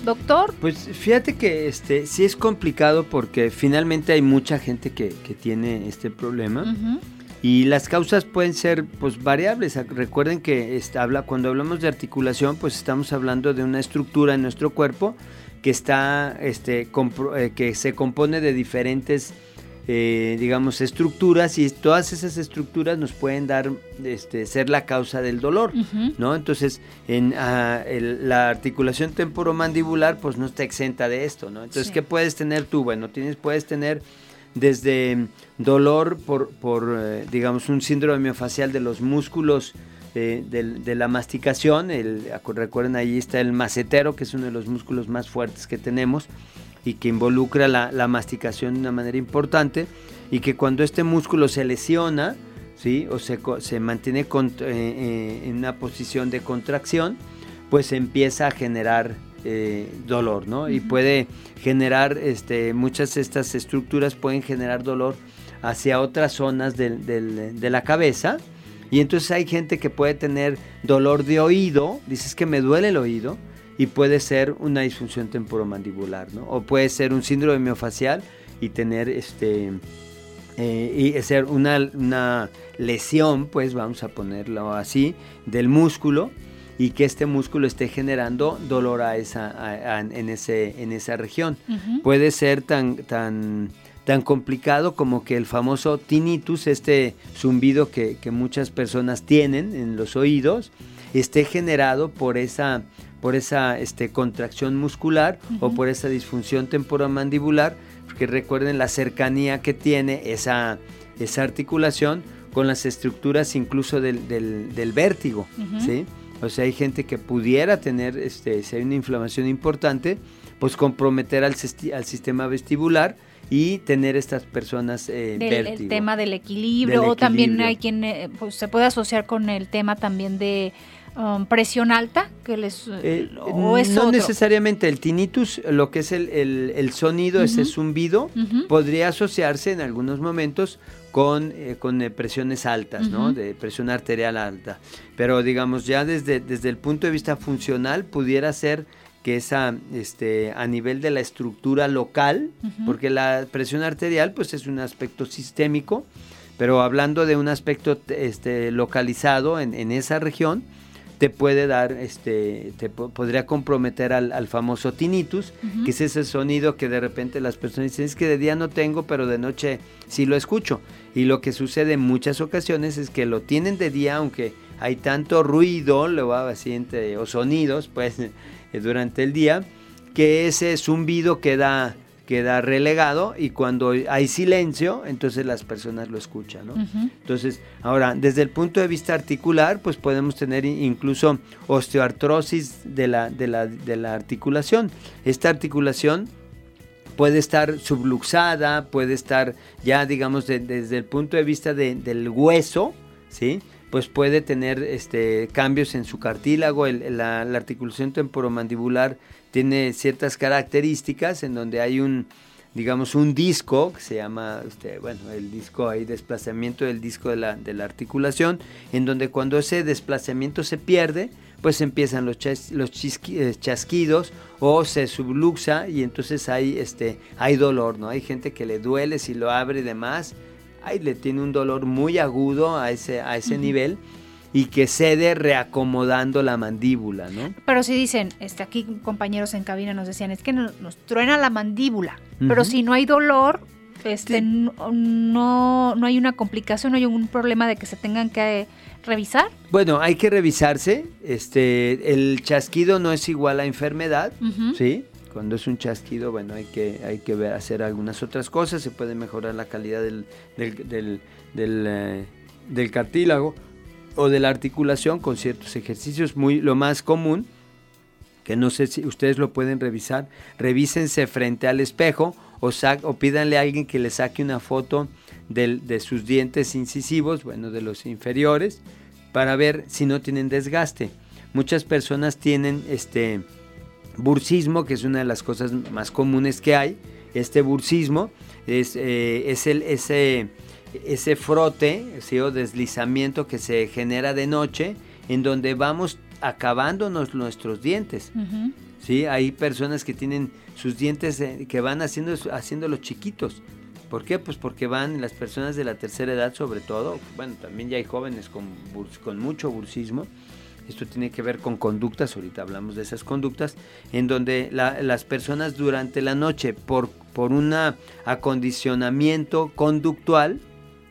Doctor? 0.04 0.54
Pues 0.60 0.78
fíjate 0.78 1.36
que 1.36 1.68
este 1.68 2.06
sí 2.06 2.26
es 2.26 2.36
complicado 2.36 3.04
porque 3.06 3.50
finalmente 3.50 4.14
hay 4.14 4.22
mucha 4.22 4.60
gente 4.60 4.92
que, 4.92 5.10
que 5.10 5.34
tiene 5.34 5.88
este 5.88 6.10
problema. 6.10 6.64
Uh 6.64 6.66
-huh. 6.66 7.00
Y 7.44 7.66
las 7.66 7.90
causas 7.90 8.24
pueden 8.24 8.54
ser 8.54 8.86
pues 8.86 9.22
variables. 9.22 9.76
Recuerden 9.76 10.40
que 10.40 10.78
está, 10.78 11.04
habla, 11.04 11.24
cuando 11.24 11.50
hablamos 11.50 11.82
de 11.82 11.90
articulación, 11.90 12.56
pues 12.56 12.76
estamos 12.78 13.12
hablando 13.12 13.54
de 13.54 13.64
una 13.66 13.82
estructura 13.82 14.34
en 14.34 14.42
nuestro 14.42 14.70
cuerpo 14.70 15.14
que 15.62 15.70
está 15.70 16.38
este, 16.42 16.88
eh, 17.36 17.52
que 17.54 17.76
se 17.76 17.94
compone 17.96 18.40
de 18.40 18.54
diferentes 18.54 19.34
eh, 19.86 20.38
digamos, 20.40 20.80
estructuras 20.80 21.58
y 21.58 21.70
todas 21.70 22.14
esas 22.14 22.38
estructuras 22.38 22.98
nos 22.98 23.12
pueden 23.12 23.48
dar, 23.48 23.70
este, 24.04 24.46
ser 24.46 24.70
la 24.70 24.86
causa 24.86 25.22
del 25.22 25.42
dolor, 25.42 25.72
uh 25.76 25.80
-huh. 25.80 26.14
¿no? 26.18 26.36
Entonces, 26.36 26.80
en 27.10 27.34
uh, 27.34 27.86
el, 27.86 28.30
la 28.30 28.50
articulación 28.50 29.12
temporomandibular, 29.12 30.20
pues 30.20 30.38
no 30.38 30.46
está 30.46 30.64
exenta 30.64 31.10
de 31.10 31.26
esto, 31.26 31.50
¿no? 31.50 31.64
Entonces, 31.64 31.88
sí. 31.88 31.94
¿qué 31.94 32.02
puedes 32.02 32.36
tener 32.36 32.64
tú? 32.64 32.86
Bueno, 32.86 33.10
tienes, 33.10 33.36
puedes 33.36 33.66
tener 33.66 34.02
desde 34.56 35.28
dolor 35.58 36.18
por, 36.18 36.52
por 36.52 36.96
eh, 36.98 37.26
digamos, 37.30 37.68
un 37.68 37.82
síndrome 37.82 38.20
miofascial 38.20 38.72
de 38.72 38.80
los 38.80 39.02
músculos 39.02 39.74
de, 40.14 40.96
la 40.96 41.08
masticación. 41.08 41.92
El, 41.92 42.32
recuerden, 42.46 42.96
ahí 42.96 43.18
está 43.18 43.42
el 43.42 43.52
macetero, 43.52 44.16
que 44.16 44.24
es 44.24 44.34
uno 44.34 44.46
de 44.46 44.52
los 44.52 44.68
músculos 44.68 45.08
más 45.08 45.28
fuertes 45.28 45.66
que 45.66 45.78
tenemos 45.78 46.28
y 46.86 46.96
que 46.96 47.08
involucra 47.08 47.68
la, 47.68 48.08
masticación 48.08 48.74
de 48.76 48.80
una 48.82 48.92
manera 48.92 49.18
importante. 49.18 49.88
Y 50.32 50.40
que 50.40 50.56
cuando 50.56 50.84
este 50.84 51.04
músculo 51.04 51.48
se 51.48 51.64
lesiona, 51.64 52.36
¿sí? 52.76 53.08
o 53.10 53.20
se, 53.20 53.40
se 53.60 53.80
mantiene 53.80 54.22
eh, 54.22 54.26
eh, 54.62 55.42
en 55.46 55.58
una 55.58 55.78
posición 55.78 56.30
de 56.30 56.42
contracción, 56.42 57.18
pues 57.70 57.92
empieza 57.92 58.48
a 58.48 58.52
generar 58.52 59.16
eh, 59.46 59.90
dolor, 60.08 60.48
¿no? 60.48 60.70
Y 60.70 60.80
puede 60.80 61.28
generar, 61.62 62.18
este, 62.18 62.74
muchas 62.74 63.14
de 63.16 63.22
estas 63.22 63.56
estructuras 63.56 64.16
pueden 64.16 64.42
generar 64.42 64.84
dolor 64.84 65.16
hacia 65.62 66.02
otras 66.02 66.34
zonas 66.34 66.76
de 66.78 67.70
la 67.70 67.84
cabeza, 67.84 68.38
y 68.94 69.00
entonces 69.00 69.32
hay 69.32 69.48
gente 69.48 69.80
que 69.80 69.90
puede 69.90 70.14
tener 70.14 70.60
dolor 70.84 71.24
de 71.24 71.40
oído, 71.40 72.00
dices 72.06 72.36
que 72.36 72.46
me 72.46 72.62
duele 72.62 72.90
el 72.90 72.98
oído, 72.98 73.40
y 73.78 73.88
puede 73.88 74.20
ser 74.20 74.56
una 74.60 74.82
disfunción 74.82 75.28
temporomandibular, 75.28 76.34
¿no? 76.34 76.48
O 76.50 76.62
puede 76.62 76.90
ser 76.90 77.14
un 77.14 77.24
síndrome 77.24 77.60
miofacial 77.60 78.22
y 78.62 78.70
tener 78.70 79.10
este 79.10 79.72
eh, 80.58 81.14
y 81.16 81.22
ser 81.24 81.46
una, 81.46 82.50
lesión, 82.78 83.48
pues 83.48 83.74
vamos 83.74 84.04
a 84.04 84.10
ponerlo 84.10 84.74
así, 84.74 85.16
del 85.46 85.68
músculo 85.68 86.32
y 86.78 86.92
que 86.92 87.06
este 87.06 87.26
músculo 87.26 87.68
esté 87.68 87.88
generando 87.88 88.60
dolor 88.68 89.02
a 89.02 89.18
esa, 89.18 90.00
en, 90.00 90.30
ese, 90.30 90.82
en 90.82 90.92
esa 90.92 91.18
región. 91.18 91.58
Puede 92.04 92.32
ser 92.32 92.62
tan, 92.62 92.98
tan 92.98 93.70
tan 94.06 94.22
complicado 94.22 94.96
como 94.96 95.24
que 95.24 95.38
el 95.38 95.46
famoso 95.46 95.98
tinnitus, 95.98 96.68
este 96.68 97.16
zumbido 97.36 97.90
que, 97.90 98.18
muchas 98.32 98.70
personas 98.70 99.24
tienen 99.24 99.76
en 99.76 99.96
los 99.96 100.16
oídos, 100.16 100.72
esté 101.14 101.46
generado 101.46 102.10
por 102.10 102.38
esa, 102.38 102.84
por 103.24 103.38
esa 103.38 103.80
este, 103.80 104.10
contracción 104.10 104.76
muscular 104.76 105.40
o 105.62 105.72
por 105.72 105.88
esa 105.88 106.10
disfunción 106.10 106.68
temporomandibular, 106.68 107.78
porque 108.06 108.28
recuerden 108.28 108.78
la 108.78 108.90
cercanía 108.90 109.62
que 109.62 109.74
tiene 109.74 110.24
esa, 110.26 110.78
esa 111.18 111.44
articulación 111.44 112.22
con 112.52 112.68
las 112.68 112.86
estructuras 112.86 113.56
incluso 113.56 114.02
del, 114.02 114.28
del, 114.28 114.92
vértigo, 114.92 115.48
¿sí? 115.80 116.06
O 116.42 116.50
sea, 116.50 116.66
hay 116.66 116.74
gente 116.74 117.06
que 117.06 117.18
pudiera 117.18 117.80
tener, 117.80 118.18
este, 118.18 118.62
si 118.62 118.76
hay 118.76 118.82
una 118.82 118.96
inflamación 118.96 119.48
importante, 119.48 120.18
pues 120.60 120.76
comprometer 120.76 121.46
al, 121.46 121.56
al 121.94 122.04
sistema 122.04 122.48
vestibular, 122.48 123.16
y 123.50 123.80
tener 123.80 124.16
estas 124.16 124.44
personas 124.44 125.10
eh, 125.10 125.38
El 125.40 125.88
tema 125.88 126.16
del 126.18 126.34
equilibrio, 126.34 127.04
o 127.04 127.16
también 127.16 127.62
hay 127.62 127.76
quien 127.76 128.04
eh, 128.04 128.30
pues, 128.40 128.56
se 128.56 128.68
puede 128.68 128.86
asociar 128.86 129.26
con 129.26 129.50
el 129.50 129.68
tema 129.68 129.96
también 129.96 130.40
de 130.40 130.74
um, 131.16 131.46
presión 131.46 131.92
alta, 131.92 132.30
que 132.44 132.58
les 132.58 132.90
eh, 133.02 133.30
no 133.34 134.12
necesariamente 134.12 134.88
el 134.90 135.00
tinnitus, 135.00 135.62
lo 135.70 135.92
que 135.92 136.00
es 136.00 136.12
el, 136.12 136.92
sonido, 136.94 137.44
ese 137.44 137.66
zumbido, 137.66 138.30
podría 138.68 139.10
asociarse 139.10 139.72
en 139.72 139.82
algunos 139.82 140.20
momentos 140.20 140.80
con, 141.12 141.54
con 141.80 142.00
presiones 142.16 142.66
altas, 142.66 143.10
¿no? 143.10 143.34
De 143.34 143.54
presión 143.54 143.90
arterial 143.90 144.38
alta. 144.38 144.80
Pero 145.16 145.44
digamos, 145.44 145.86
ya 145.86 146.06
desde, 146.06 146.40
desde 146.40 146.70
el 146.70 146.78
punto 146.78 147.08
de 147.08 147.12
vista 147.12 147.36
funcional 147.36 148.06
pudiera 148.06 148.52
ser 148.52 148.86
que 149.24 149.38
es 149.38 149.54
a, 149.54 149.74
este, 149.94 150.52
a 150.56 150.68
nivel 150.68 151.02
de 151.02 151.10
la 151.10 151.22
estructura 151.22 151.88
local, 151.88 152.52
porque 152.86 153.10
la 153.10 153.48
presión 153.50 153.82
arterial 153.82 154.34
pues 154.34 154.54
es 154.54 154.68
un 154.68 154.80
aspecto 154.80 155.26
sistémico, 155.26 156.06
pero 156.58 156.82
hablando 156.82 157.26
de 157.26 157.38
un 157.38 157.48
aspecto 157.48 158.00
este, 158.10 158.70
localizado 158.72 159.62
en, 159.62 159.74
en 159.74 159.92
esa 159.94 160.20
región, 160.20 160.64
te 161.18 161.30
puede 161.30 161.68
dar, 161.68 161.92
este, 161.94 162.74
te 162.78 162.90
podría 162.90 163.46
comprometer 163.46 164.14
al, 164.14 164.48
famoso 164.48 164.94
tinnitus, 164.94 165.54
que 165.86 165.92
es 165.92 166.02
ese 166.02 166.24
sonido 166.24 166.76
que 166.76 166.90
de 166.90 167.00
repente 167.00 167.40
las 167.40 167.58
personas 167.58 167.92
dicen, 167.92 168.06
es 168.06 168.16
que 168.16 168.28
de 168.28 168.38
día 168.38 168.56
no 168.56 168.70
tengo, 168.70 169.04
pero 169.04 169.28
de 169.28 169.38
noche 169.38 169.80
sí 170.08 170.26
lo 170.26 170.36
escucho. 170.36 170.82
Y 171.16 171.26
lo 171.26 171.42
que 171.42 171.52
sucede 171.54 171.94
en 171.94 172.02
muchas 172.02 172.42
ocasiones 172.42 172.98
es 172.98 173.10
que 173.10 173.26
lo 173.26 173.42
tienen 173.42 173.78
de 173.78 173.90
día, 173.90 174.18
aunque 174.18 174.54
hay 174.80 174.96
tanto 174.96 175.44
ruido, 175.44 176.08
lo 176.08 176.28
va 176.28 176.50
así 176.50 176.86
o 177.18 177.26
sonidos, 177.26 177.90
pues 177.94 178.18
durante 178.74 179.24
el 179.24 179.34
día, 179.34 179.64
que 180.14 180.48
ese 180.48 180.76
zumbido 180.78 181.40
queda, 181.40 181.96
queda 182.26 182.62
relegado 182.62 183.36
y 183.38 183.50
cuando 183.50 183.94
hay 184.10 184.28
silencio, 184.28 185.04
entonces 185.06 185.46
las 185.46 185.64
personas 185.64 186.10
lo 186.10 186.18
escuchan. 186.18 186.68
¿no? 186.68 186.76
Entonces, 186.76 187.60
ahora, 187.82 188.16
desde 188.16 188.42
el 188.42 188.50
punto 188.50 188.80
de 188.80 188.88
vista 188.88 189.14
articular, 189.14 189.82
pues 189.82 189.98
podemos 189.98 190.36
tener 190.36 190.64
incluso 190.66 191.40
osteoartrosis 191.68 192.96
de 192.96 193.08
la, 193.08 193.30
de 193.30 193.48
la, 193.48 193.68
de 193.68 193.96
la 193.98 194.14
articulación. 194.14 194.90
Esta 195.26 195.50
articulación 195.50 196.30
puede 197.18 197.40
estar 197.40 197.78
subluxada, 197.80 198.86
puede 198.86 199.14
estar 199.14 199.56
ya, 199.84 200.06
digamos, 200.06 200.48
desde 200.48 200.98
el 200.98 201.06
punto 201.06 201.38
de 201.38 201.44
vista 201.44 201.74
del 201.74 202.30
hueso, 202.30 202.94
¿sí? 203.30 203.62
pues 203.94 204.08
puede 204.08 204.42
tener 204.42 204.82
este, 204.82 205.48
cambios 205.52 205.94
en 205.94 206.04
su 206.04 206.18
cartílago, 206.18 206.88
la, 206.88 207.42
articulación 207.42 208.12
temporomandibular 208.12 209.18
tiene 209.54 209.94
ciertas 209.94 210.36
características 210.36 211.44
en 211.44 211.54
donde 211.54 211.80
hay 211.80 212.00
un, 212.00 212.26
digamos, 212.74 213.14
un 213.14 213.36
disco 213.36 213.94
que 213.94 214.02
se 214.02 214.16
llama, 214.16 214.64
este, 214.68 214.98
bueno, 214.98 215.30
el 215.32 215.52
disco, 215.52 215.90
hay 215.90 216.06
desplazamiento 216.06 216.86
del 216.86 217.00
disco 217.00 217.30
de 217.30 217.36
la, 217.36 217.56
de 217.56 217.76
la 217.76 217.86
articulación, 217.86 218.60
en 218.94 219.06
donde 219.06 219.30
cuando 219.30 219.60
ese 219.60 219.84
desplazamiento 219.84 220.64
se 220.64 220.80
pierde, 220.80 221.30
pues 221.62 221.82
empiezan 221.82 222.26
los, 222.26 222.38
los 222.72 222.90
eh, 223.30 223.56
chasquidos 223.60 224.34
o 224.60 224.86
se 224.86 225.06
subluxa 225.06 225.88
y 225.88 226.02
entonces 226.02 226.50
hay, 226.50 226.80
este, 226.80 227.20
hay 227.38 227.56
dolor, 227.56 228.00
¿no? 228.00 228.10
Hay 228.10 228.22
gente 228.22 228.54
que 228.54 228.66
le 228.66 228.80
duele 228.80 229.20
si 229.20 229.36
lo 229.36 229.52
abre 229.52 229.82
y 229.82 229.84
demás, 229.84 230.34
ay, 230.84 230.98
le 230.98 231.14
tiene 231.14 231.44
un 231.44 231.52
dolor 231.52 231.86
muy 231.86 232.18
agudo 232.18 232.80
a 232.80 232.90
ese, 232.90 233.22
a 233.22 233.38
ese 233.38 233.60
nivel 233.60 234.00
y 234.54 234.66
que 234.66 234.88
cede 234.88 235.36
reacomodando 235.36 236.44
la 236.44 236.58
mandíbula, 236.58 237.30
¿no? 237.30 237.54
Pero 237.66 237.84
si 237.84 237.94
dicen, 237.94 238.30
este, 238.40 238.64
aquí 238.64 238.86
compañeros 239.04 239.54
en 239.56 239.64
cabina 239.64 239.94
nos 239.94 240.08
decían, 240.08 240.32
es 240.32 240.44
que 240.44 240.54
nos, 240.54 240.96
truena 241.06 241.38
la 241.38 241.50
mandíbula, 241.50 242.20
pero 242.48 242.64
si 242.64 242.84
no 242.84 242.94
hay 242.94 243.06
dolor, 243.06 243.62
este, 244.04 244.42
no, 244.42 245.96
no 245.96 246.06
hay 246.06 246.18
una 246.18 246.34
complicación, 246.34 246.92
no 246.92 246.98
hay 246.98 247.06
un 247.06 247.28
problema 247.28 247.68
de 247.68 247.76
que 247.76 247.86
se 247.86 247.96
tengan 247.96 248.30
que 248.30 248.68
revisar. 249.06 249.46
Bueno, 249.72 250.00
hay 250.00 250.16
que 250.16 250.30
revisarse. 250.30 251.06
Este, 251.24 252.14
el 252.14 252.42
chasquido 252.44 253.00
no 253.00 253.12
es 253.12 253.30
igual 253.30 253.60
a 253.60 253.66
enfermedad, 253.66 254.34
¿sí? 254.78 255.06
Cuando 255.32 255.56
es 255.56 255.68
un 255.68 255.78
chasquido, 255.78 256.32
bueno, 256.32 256.54
hay 256.54 256.66
que, 256.66 257.02
hay 257.06 257.20
que 257.20 257.36
ver, 257.36 257.54
hacer 257.54 257.82
algunas 257.82 258.22
otras 258.22 258.50
cosas, 258.50 258.82
se 258.82 258.92
puede 258.92 259.16
mejorar 259.16 259.56
la 259.56 259.66
calidad 259.66 260.02
del, 260.02 260.26
del, 260.58 261.20
eh, 261.58 262.26
del, 262.70 262.92
cartílago 262.92 263.56
o 264.16 264.30
de 264.30 264.40
la 264.40 264.50
articulación 264.50 265.20
con 265.20 265.38
ciertos 265.38 265.76
ejercicios. 265.76 266.36
Muy, 266.36 266.62
lo 266.62 266.76
más 266.76 267.04
común, 267.04 267.46
que 268.44 268.56
no 268.56 268.70
sé 268.70 268.88
si 268.88 269.06
ustedes 269.06 269.38
lo 269.38 269.54
pueden 269.54 269.80
revisar, 269.80 270.28
revísense 270.58 271.28
frente 271.28 271.68
al 271.68 271.80
espejo 271.80 272.36
o, 272.60 272.72
o 273.04 273.14
pídanle 273.14 273.58
a 273.58 273.62
alguien 273.62 273.86
que 273.86 274.00
le 274.00 274.10
saque 274.10 274.44
una 274.44 274.60
foto 274.60 275.08
de 275.50 276.00
sus 276.00 276.26
dientes 276.26 276.76
incisivos, 276.76 277.44
bueno, 277.44 277.72
de 277.72 277.82
los 277.82 278.06
inferiores, 278.06 278.82
para 279.32 279.56
ver 279.56 279.86
si 279.88 280.06
no 280.06 280.22
tienen 280.22 280.50
desgaste. 280.50 281.10
Muchas 281.54 281.84
personas 281.84 282.38
tienen 282.38 282.84
este 282.90 283.42
bursismo, 284.18 284.86
que 284.86 284.94
es 284.94 285.04
una 285.04 285.20
de 285.20 285.26
las 285.26 285.44
cosas 285.44 285.72
más 285.92 286.12
comunes 286.12 286.62
que 286.62 286.76
hay. 286.76 286.98
Este 287.34 287.62
bursismo 287.62 288.32
es, 288.68 288.96
eh, 288.96 289.52
es 289.52 289.68
el, 289.68 289.82
ese, 289.84 290.50
ese 291.06 291.36
frote 291.36 292.20
o 292.42 292.52
deslizamiento 292.52 293.48
que 293.48 293.58
se 293.58 293.88
genera 293.88 294.34
de 294.34 294.48
noche 294.48 294.96
en 295.30 295.44
donde 295.44 295.74
vamos 295.74 296.20
acabándonos 296.42 297.34
nuestros 297.34 297.82
dientes. 297.82 298.32
¿sí? 299.02 299.26
Hay 299.26 299.52
personas 299.52 300.04
que 300.04 300.14
tienen 300.14 300.52
sus 300.76 300.98
dientes 300.98 301.40
eh, 301.40 301.66
que 301.68 301.82
van 301.82 302.02
haciendo, 302.02 302.34
haciéndolos 302.52 303.02
chiquitos. 303.02 303.62
¿Por 304.10 304.26
qué? 304.26 304.38
Pues 304.38 304.58
porque 304.58 304.86
van 304.86 305.22
las 305.22 305.34
personas 305.34 305.76
de 305.76 305.84
la 305.84 305.96
tercera 305.96 306.34
edad 306.34 306.54
sobre 306.54 306.82
todo, 306.82 307.20
bueno, 307.36 307.56
también 307.60 307.90
ya 307.90 307.98
hay 307.98 308.04
jóvenes 308.04 308.48
con, 308.48 308.66
con 309.24 309.40
mucho 309.40 309.72
bursismo, 309.72 310.28
esto 310.88 311.06
tiene 311.06 311.32
que 311.32 311.42
ver 311.42 311.60
con 311.60 311.78
conductas, 311.78 312.36
ahorita 312.36 312.62
hablamos 312.62 312.96
de 312.96 313.04
esas 313.04 313.24
conductas, 313.24 313.76
en 314.12 314.28
donde 314.28 314.70
las 314.72 315.24
personas 315.24 315.78
durante 315.78 316.22
la 316.22 316.36
noche, 316.36 316.74
por, 316.74 317.10
por 317.10 317.52
un 317.52 317.74
acondicionamiento 318.26 319.72
conductual, 319.74 320.60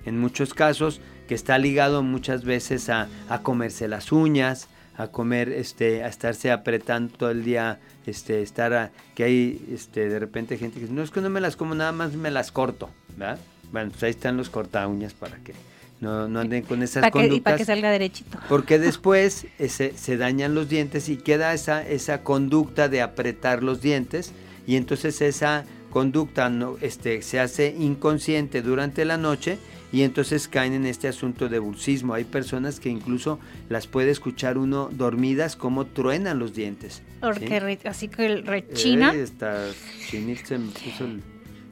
en 0.05 0.19
muchos 0.19 0.55
casos, 0.55 1.01
que 1.29 1.35
está 1.35 1.59
ligado 1.59 2.03
muchas 2.03 2.45
veces 2.45 2.89
a, 2.89 3.09
comerse 3.43 3.89
las 3.89 4.13
uñas, 4.13 4.69
a 4.97 5.09
comer, 5.09 5.49
este, 5.49 6.03
a 6.05 6.09
estarse 6.09 6.51
apretando 6.51 7.17
todo 7.17 7.31
el 7.31 7.45
día, 7.45 7.81
este, 8.07 8.43
estar 8.43 8.93
que 9.15 9.25
hay 9.25 9.65
este, 9.73 10.09
de 10.09 10.19
repente 10.19 10.59
gente 10.59 10.75
que 10.75 10.83
dice, 10.83 10.93
no 10.93 11.03
es 11.03 11.11
que 11.11 11.21
no 11.21 11.31
me 11.31 11.41
las 11.41 11.57
como, 11.57 11.75
nada 11.75 11.93
más 11.93 12.13
me 12.13 12.31
las 12.31 12.53
corto, 12.53 12.91
¿verdad? 13.17 13.39
Bueno, 13.71 13.91
pues 13.91 14.03
ahí 14.03 14.11
están 14.11 14.37
los 14.37 14.51
corta 14.51 14.87
uñas 14.87 15.15
para 15.15 15.37
que 15.39 15.55
no, 16.01 16.29
no 16.29 16.41
anden 16.41 16.63
con 16.65 16.83
esas 16.83 17.01
para 17.01 17.11
que, 17.11 17.19
conductas. 17.21 17.37
y 17.37 17.41
para 17.41 17.57
que 17.57 17.65
salga 17.65 17.91
derechito. 17.91 18.39
Porque 18.49 18.79
después 18.79 19.47
eh, 19.59 19.69
se, 19.69 19.97
se 19.97 20.17
dañan 20.17 20.55
los 20.55 20.69
dientes 20.69 21.09
y 21.09 21.17
queda 21.17 21.55
esa, 21.55 21.87
esa 21.87 22.23
conducta 22.23 22.89
de 22.89 23.01
apretar 23.01 23.63
los 23.63 23.81
dientes 23.81 24.33
y 24.67 24.77
entonces 24.77 25.23
esa 25.23 25.65
conducta 25.93 26.49
no, 26.49 26.77
este, 26.81 27.23
se 27.23 27.39
hace 27.39 27.77
inconsciente 27.79 28.63
durante 28.63 29.05
la 29.05 29.17
noche 29.19 29.59
y 29.93 30.03
entonces 30.03 30.49
caen 30.49 30.73
en 30.73 30.87
este 30.87 31.07
asunto 31.07 31.49
de 31.51 31.59
bursismo. 31.59 32.15
Hay 32.15 32.25
personas 32.25 32.81
que 32.81 32.89
incluso 32.89 33.39
las 33.69 33.87
puede 33.87 34.11
escuchar 34.11 34.57
uno 34.57 34.89
dormidas 34.91 35.55
como 35.55 35.85
truenan 35.85 36.39
los 36.39 36.55
dientes. 36.55 37.03
Porque 37.21 37.79
¿sí? 37.83 37.89
así 37.89 38.09
que 38.09 38.37
rechina. 38.37 39.13
Eh, 39.15 39.23
está 39.23 39.67
se 40.11 40.19
me 40.21 40.35
puso 40.71 41.05
el- 41.05 41.23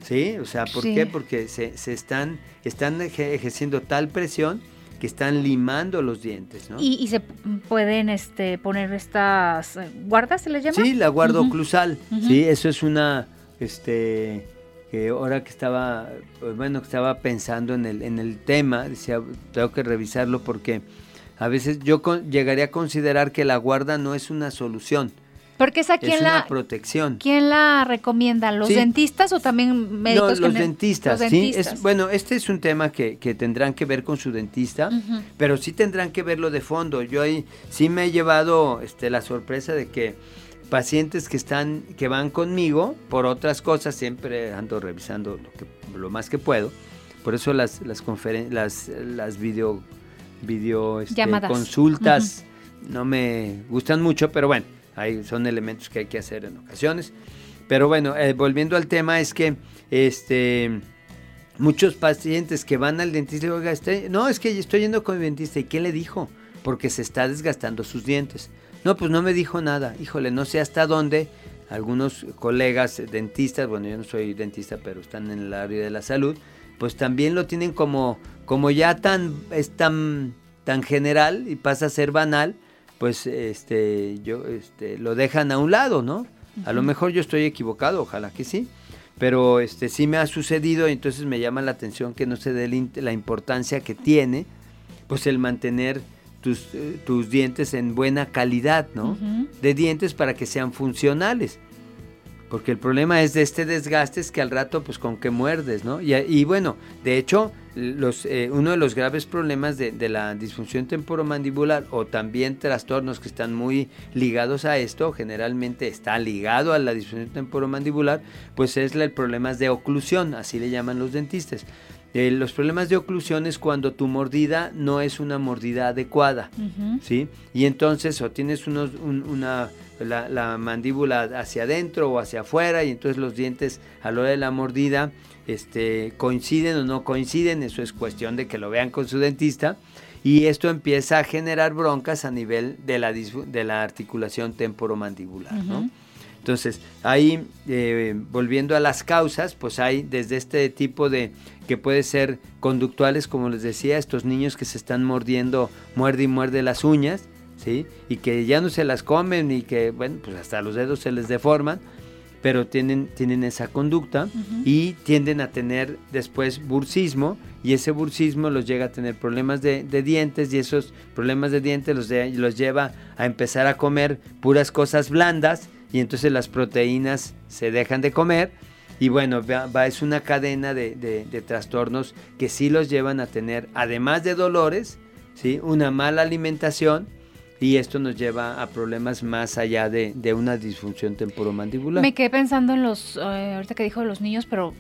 Sí, 0.05 0.37
o 0.41 0.45
sea, 0.47 0.65
¿por 0.67 0.83
Sí. 0.83 0.95
qué? 0.95 1.07
Porque 1.07 1.47
se, 1.49 1.77
se 1.77 1.93
están, 1.93 2.39
están 2.65 3.01
eje- 3.01 3.35
ejerciendo 3.35 3.83
tal 3.83 4.09
presión 4.09 4.61
que 4.99 5.07
están 5.07 5.43
limando 5.43 6.03
los 6.03 6.21
dientes, 6.23 6.69
¿no? 6.71 6.77
y, 6.79 6.95
y 7.01 7.09
se 7.09 7.21
pueden 7.21 8.11
este, 8.11 8.59
poner 8.59 8.93
estas 8.93 9.77
eh, 9.79 9.89
guardas, 10.05 10.43
¿se 10.43 10.51
les 10.51 10.63
llama? 10.65 10.83
Sí, 10.83 10.93
la 10.95 11.09
guarda 11.09 11.41
Ujú. 11.41 11.49
oclusal. 11.49 11.99
Ujú. 12.11 12.27
Sí, 12.29 12.45
eso 12.45 12.69
es 12.69 12.83
una, 12.83 13.27
este, 13.61 14.47
que 14.91 15.09
ahora 15.11 15.45
que 15.45 15.51
estaba, 15.51 16.09
pues, 16.41 16.57
bueno, 16.57 16.81
que 16.81 16.87
estaba 16.87 17.19
pensando 17.19 17.75
en 17.75 17.87
el, 17.87 18.03
en 18.03 18.19
el 18.19 18.39
tema, 18.39 18.89
decía, 18.89 19.21
tengo 19.53 19.71
que 19.73 19.83
revisarlo 19.83 20.43
porque 20.43 20.81
a 21.39 21.49
veces 21.49 21.79
yo 21.81 22.03
con- 22.03 22.31
llegaría 22.31 22.65
a 22.65 22.71
considerar 22.71 23.33
que 23.33 23.45
la 23.45 23.57
guarda 23.57 23.99
no 23.99 24.15
es 24.15 24.31
una 24.31 24.51
solución, 24.51 25.13
Porque 25.57 25.81
esa 25.81 25.95
es 25.97 26.01
quién 26.01 26.21
una 26.21 26.35
la, 26.39 26.47
protección. 26.47 27.19
quién 27.21 27.51
la 27.51 27.85
recomienda, 27.87 28.51
los 28.51 28.69
Sí. 28.69 28.75
dentistas 28.75 29.31
o 29.33 29.41
también 29.41 30.01
médicos 30.03 30.41
no, 30.41 30.47
los 30.49 30.55
dentistas, 30.57 31.21
los 31.21 31.29
sí. 31.31 31.37
dentistas. 31.41 31.75
Es, 31.75 31.83
bueno, 31.83 32.09
este 32.09 32.35
es 32.37 32.49
un 32.49 32.61
tema 32.61 32.91
que, 32.91 33.19
que 33.19 33.35
tendrán 33.35 33.75
que 33.75 33.85
ver 33.85 34.03
con 34.03 34.17
su 34.17 34.33
dentista, 34.33 34.89
pero 35.37 35.57
sí 35.59 35.73
tendrán 35.73 36.11
que 36.13 36.23
verlo 36.23 36.51
de 36.51 36.61
fondo. 36.63 37.03
Yo 37.03 37.21
ahí 37.23 37.45
sí 37.69 37.89
me 37.91 38.05
he 38.07 38.11
llevado 38.11 38.81
este, 38.83 39.11
la 39.11 39.21
sorpresa 39.21 39.75
de 39.75 39.89
que 39.89 40.15
pacientes 40.71 41.29
que 41.29 41.37
están, 41.37 41.83
que 41.99 42.09
van 42.09 42.31
conmigo 42.31 42.95
por 43.09 43.27
otras 43.27 43.61
cosas, 43.61 43.95
siempre 43.95 44.53
ando 44.55 44.81
revisando 44.81 45.37
lo, 45.37 45.51
que, 45.53 45.67
lo 45.99 46.09
más 46.11 46.31
que 46.31 46.39
puedo. 46.39 46.73
Por 47.25 47.35
eso 47.35 47.53
las, 47.53 47.83
las 47.83 48.03
conferen- 48.05 48.51
las, 48.51 48.89
las 48.89 49.37
video, 49.39 49.83
video 50.43 51.01
este, 51.01 51.15
consultas 51.49 52.45
no 52.89 53.05
me 53.05 53.63
gustan 53.69 54.01
mucho, 54.01 54.33
pero 54.33 54.47
bueno, 54.47 54.65
ahí 54.97 55.23
son 55.25 55.47
elementos 55.47 55.91
que 55.91 55.99
hay 56.01 56.07
que 56.07 56.19
hacer 56.19 56.47
en 56.47 56.57
ocasiones. 56.57 57.13
Pero 57.69 57.89
bueno, 57.89 58.17
eh, 58.17 58.33
volviendo 58.33 58.77
al 58.77 58.87
tema, 58.87 59.21
es 59.21 59.35
que 59.35 59.57
este 59.91 60.81
muchos 61.59 61.95
pacientes 61.95 62.65
que 62.65 62.79
van 62.79 63.01
al 63.03 63.13
dentista 63.13 63.47
y 63.47 63.51
oiga, 63.51 63.71
estoy- 63.71 64.09
no, 64.09 64.29
es 64.29 64.41
que 64.41 64.59
estoy 64.59 64.81
yendo 64.81 65.05
con 65.05 65.17
el 65.17 65.21
dentista. 65.23 65.59
¿Y 65.61 65.65
qué 65.65 65.81
le 65.81 65.93
dijo? 65.93 66.29
Porque 66.63 66.89
se 66.91 67.03
está 67.03 67.29
desgastando 67.29 67.85
sus 67.85 68.05
dientes. 68.05 68.49
No, 68.85 68.97
pues 68.97 69.11
no 69.11 69.23
me 69.23 69.33
dijo 69.33 69.61
nada. 69.61 69.95
Híjole, 70.01 70.31
no 70.31 70.45
sé 70.45 70.61
hasta 70.61 70.87
dónde. 70.87 71.29
Algunos 71.69 72.27
colegas 72.37 73.01
dentistas, 73.11 73.69
bueno, 73.69 73.89
yo 73.89 73.97
no 73.97 74.05
soy 74.05 74.35
dentista, 74.35 74.79
pero 74.83 75.01
están 75.01 75.31
en 75.31 75.39
el 75.39 75.55
área 75.55 75.85
de 75.85 75.91
la 75.91 76.03
salud, 76.03 76.37
pues 76.79 76.97
también 76.97 77.37
lo 77.37 77.47
tienen 77.47 77.73
como, 77.73 78.19
como 78.45 78.73
ya 78.73 78.97
tan, 78.97 79.37
es 79.53 79.71
tan, 79.77 80.35
tan 80.65 80.83
general 80.83 81.45
y 81.47 81.55
pasa 81.55 81.87
a 81.87 81.91
ser 81.91 82.11
banal, 82.11 82.57
pues 82.99 83.27
este, 83.29 84.19
yo, 84.25 84.47
este, 84.49 84.99
lo 84.99 85.15
dejan 85.15 85.53
a 85.53 85.59
un 85.59 85.71
lado, 85.71 86.03
¿no? 86.03 86.27
A 86.65 86.73
lo 86.73 86.83
mejor 86.83 87.13
yo 87.13 87.21
estoy 87.21 87.45
equivocado, 87.45 88.03
ojalá 88.03 88.31
que 88.31 88.43
sí, 88.43 88.67
pero 89.19 89.61
este 89.61 89.89
sí 89.89 90.09
me 90.09 90.17
ha 90.17 90.27
sucedido 90.27 90.89
y 90.89 90.93
entonces 90.93 91.25
me 91.25 91.39
llama 91.39 91.63
la 91.63 91.71
atención 91.71 92.15
que 92.15 92.27
no 92.27 92.35
se 92.35 92.53
dé 92.53 92.69
la 92.97 93.13
importancia 93.13 93.81
que 93.81 93.95
tiene 93.95 94.47
pues 95.07 95.27
el 95.27 95.39
mantener 95.39 96.01
tus, 96.41 96.75
eh, 96.75 96.99
tus 97.05 97.31
dientes 97.31 97.75
en 97.75 97.95
buena 97.95 98.27
calidad, 98.27 98.89
¿no? 98.95 99.17
De 99.63 99.75
dientes 99.75 100.15
para 100.15 100.35
que 100.35 100.47
sean 100.47 100.73
funcionales. 100.73 101.59
Porque 102.49 102.73
el 102.73 102.79
problema 102.79 103.23
es 103.23 103.33
de 103.33 103.43
este 103.43 103.65
desgaste 103.65 104.21
es 104.21 104.33
que 104.33 104.43
al 104.43 104.51
rato 104.51 104.83
pues 104.83 104.99
con 104.99 105.17
que 105.17 105.31
muerdes, 105.31 105.85
¿no? 105.85 106.01
Y, 106.01 106.15
y 106.15 106.43
bueno, 106.43 106.77
de 107.05 107.17
hecho, 107.17 107.53
los, 107.77 108.27
eh, 108.27 108.51
uno 108.53 108.73
de 108.73 108.77
los 108.77 108.97
graves 108.97 109.25
problemas 109.25 109.79
de, 109.79 109.93
de 109.93 110.09
la 110.09 110.35
disfunción 110.35 110.87
temporomandibular 110.87 111.87
o 111.91 112.07
también 112.07 112.59
trastornos 112.59 113.21
que 113.21 113.29
están 113.29 113.55
muy 113.55 113.89
ligados 114.15 114.65
a 114.65 114.79
esto, 114.79 115.13
generalmente 115.13 115.87
está 115.87 116.19
ligado 116.19 116.73
a 116.73 116.81
la 116.81 116.93
disfunción 116.93 117.31
temporomandibular, 117.31 118.21
pues 118.57 118.77
es 118.77 118.97
el 118.97 119.13
problema 119.13 119.55
de 119.55 119.69
oclusión, 119.69 120.35
así 120.35 120.59
le 120.59 120.71
llaman 120.71 120.99
los 120.99 121.13
dentistas. 121.13 121.65
Eh, 122.13 122.31
los 122.33 122.53
problemas 122.53 122.89
de 122.89 122.97
oclusión 122.97 123.47
es 123.47 123.59
cuando 123.59 123.93
tu 123.93 124.09
mordida 124.09 124.73
no 124.75 125.01
es 125.01 125.21
una 125.21 125.39
mordida 125.39 125.89
adecuada. 125.89 126.51
¿sí? 127.03 127.29
Y 127.55 127.67
entonces 127.67 128.21
o 128.21 128.31
tienes 128.31 128.67
unos, 128.67 128.91
un- 129.03 129.23
una, 129.23 129.71
la, 130.01 130.29
la 130.29 130.59
mandíbula 130.59 131.23
hacia 131.39 131.63
adentro 131.65 132.11
o 132.11 132.19
hacia 132.19 132.41
afuera 132.41 132.83
y 132.85 132.91
entonces 132.91 133.17
los 133.17 133.37
dientes 133.37 133.81
a 134.03 134.11
la 134.11 134.21
hora 134.23 134.31
de 134.31 134.37
la 134.39 134.51
mordida 134.51 135.13
este, 135.47 136.13
coinciden 136.17 136.77
o 136.79 136.85
no 136.85 137.05
coinciden, 137.05 137.63
eso 137.63 137.83
es 137.83 137.93
cuestión 137.93 138.37
de 138.37 138.47
que 138.47 138.59
lo 138.59 138.71
vean 138.71 138.91
con 138.91 139.07
su 139.09 139.19
dentista 139.19 139.77
y 140.23 140.47
esto 140.47 140.69
empieza 140.69 141.19
a 141.19 141.25
generar 141.25 141.75
broncas 141.75 142.25
a 142.25 142.31
nivel 142.31 142.77
de 142.87 142.99
la, 142.99 143.13
de 143.13 143.65
la 143.65 143.83
articulación 143.83 144.53
temporomandibular, 144.53 145.55
¿no? 145.65 145.89
Entonces, 146.41 146.81
ahí, 147.03 147.47
eh, 147.69 148.15
volviendo 148.33 148.75
a 148.75 148.81
las 148.81 149.05
causas, 149.05 149.55
pues 149.55 149.79
hay 149.79 150.03
desde 150.03 150.37
este 150.37 150.69
tipo 150.71 151.09
de, 151.11 151.33
que 151.69 151.77
puede 151.77 152.03
ser 152.03 152.39
conductuales, 152.61 153.29
como 153.29 153.49
les 153.51 153.63
decía, 153.63 153.99
estos 153.99 154.25
niños 154.25 154.57
que 154.57 154.65
se 154.65 154.79
están 154.79 155.05
mordiendo, 155.05 155.71
muerde 155.97 156.25
y 156.25 156.27
muerde 156.29 156.63
las 156.63 156.83
uñas, 156.83 157.25
¿sí? 157.63 157.87
Y 158.09 158.17
que 158.17 158.47
ya 158.47 158.61
no 158.63 158.71
se 158.71 158.85
las 158.85 159.03
comen 159.03 159.51
y 159.51 159.63
que, 159.63 159.91
bueno, 159.91 160.17
pues 160.25 160.35
hasta 160.37 160.63
los 160.63 160.75
dedos 160.75 161.01
se 161.01 161.13
les 161.13 161.29
deforman, 161.29 161.79
pero 162.41 162.67
tienen, 162.67 163.09
tienen 163.15 163.45
esa 163.45 163.69
conducta 163.69 164.27
y 164.65 164.93
tienden 165.05 165.43
a 165.43 165.49
tener 165.51 165.99
después 166.11 166.67
bursismo 166.67 167.37
y 167.63 167.75
ese 167.75 167.91
bursismo 167.91 168.49
los 168.49 168.65
llega 168.65 168.87
a 168.87 168.93
tener 168.93 169.15
problemas 169.15 169.61
de, 169.61 169.85
de 169.85 170.03
dientes 170.03 170.51
y 170.55 170.59
esos 170.59 170.95
problemas 171.15 171.51
de 171.53 171.61
dientes 171.61 171.95
los, 171.95 172.09
de- 172.09 172.31
los 172.31 172.57
lleva 172.57 172.93
a 173.19 173.27
empezar 173.27 173.67
a 173.67 173.77
comer 173.77 174.19
puras 174.41 174.73
cosas 174.73 175.11
blandas 175.11 175.69
y 175.93 176.01
entonces 176.01 176.31
las 176.33 176.49
proteínas 176.49 177.35
se 177.49 177.71
dejan 177.71 178.01
de 178.01 178.13
comer 178.13 178.53
y 178.99 179.09
bueno, 179.09 179.43
va, 179.43 179.87
es 179.87 180.03
una 180.03 180.21
cadena 180.21 180.75
de, 180.75 180.95
de- 180.95 181.41
trastornos 181.43 182.15
que 182.39 182.49
sí 182.49 182.69
los 182.71 182.91
llevan 182.91 183.19
a 183.21 183.27
tener, 183.27 183.69
además 183.75 184.23
de 184.25 184.35
dolores, 184.35 184.99
¿sí? 185.35 185.59
una 185.63 185.91
mala 185.91 186.23
alimentación 186.23 187.09
y 187.61 187.77
esto 187.77 187.99
nos 187.99 188.17
lleva 188.17 188.63
a 188.63 188.67
problemas 188.69 189.23
más 189.23 189.59
allá 189.59 189.89
de, 189.91 190.13
de 190.15 190.35
una 190.35 190.57
disfunción 190.57 191.15
temporomandibular. 191.17 192.03
Me 192.03 192.15
quedé 192.15 192.31
pensando 192.31 192.75
en 192.75 192.83
los, 192.83 193.17
eh, 193.17 193.55
ahorita 193.55 193.75
que 193.75 193.83
dijo 193.85 194.05
los 194.05 194.21
niños, 194.21 194.47
pero 194.47 194.75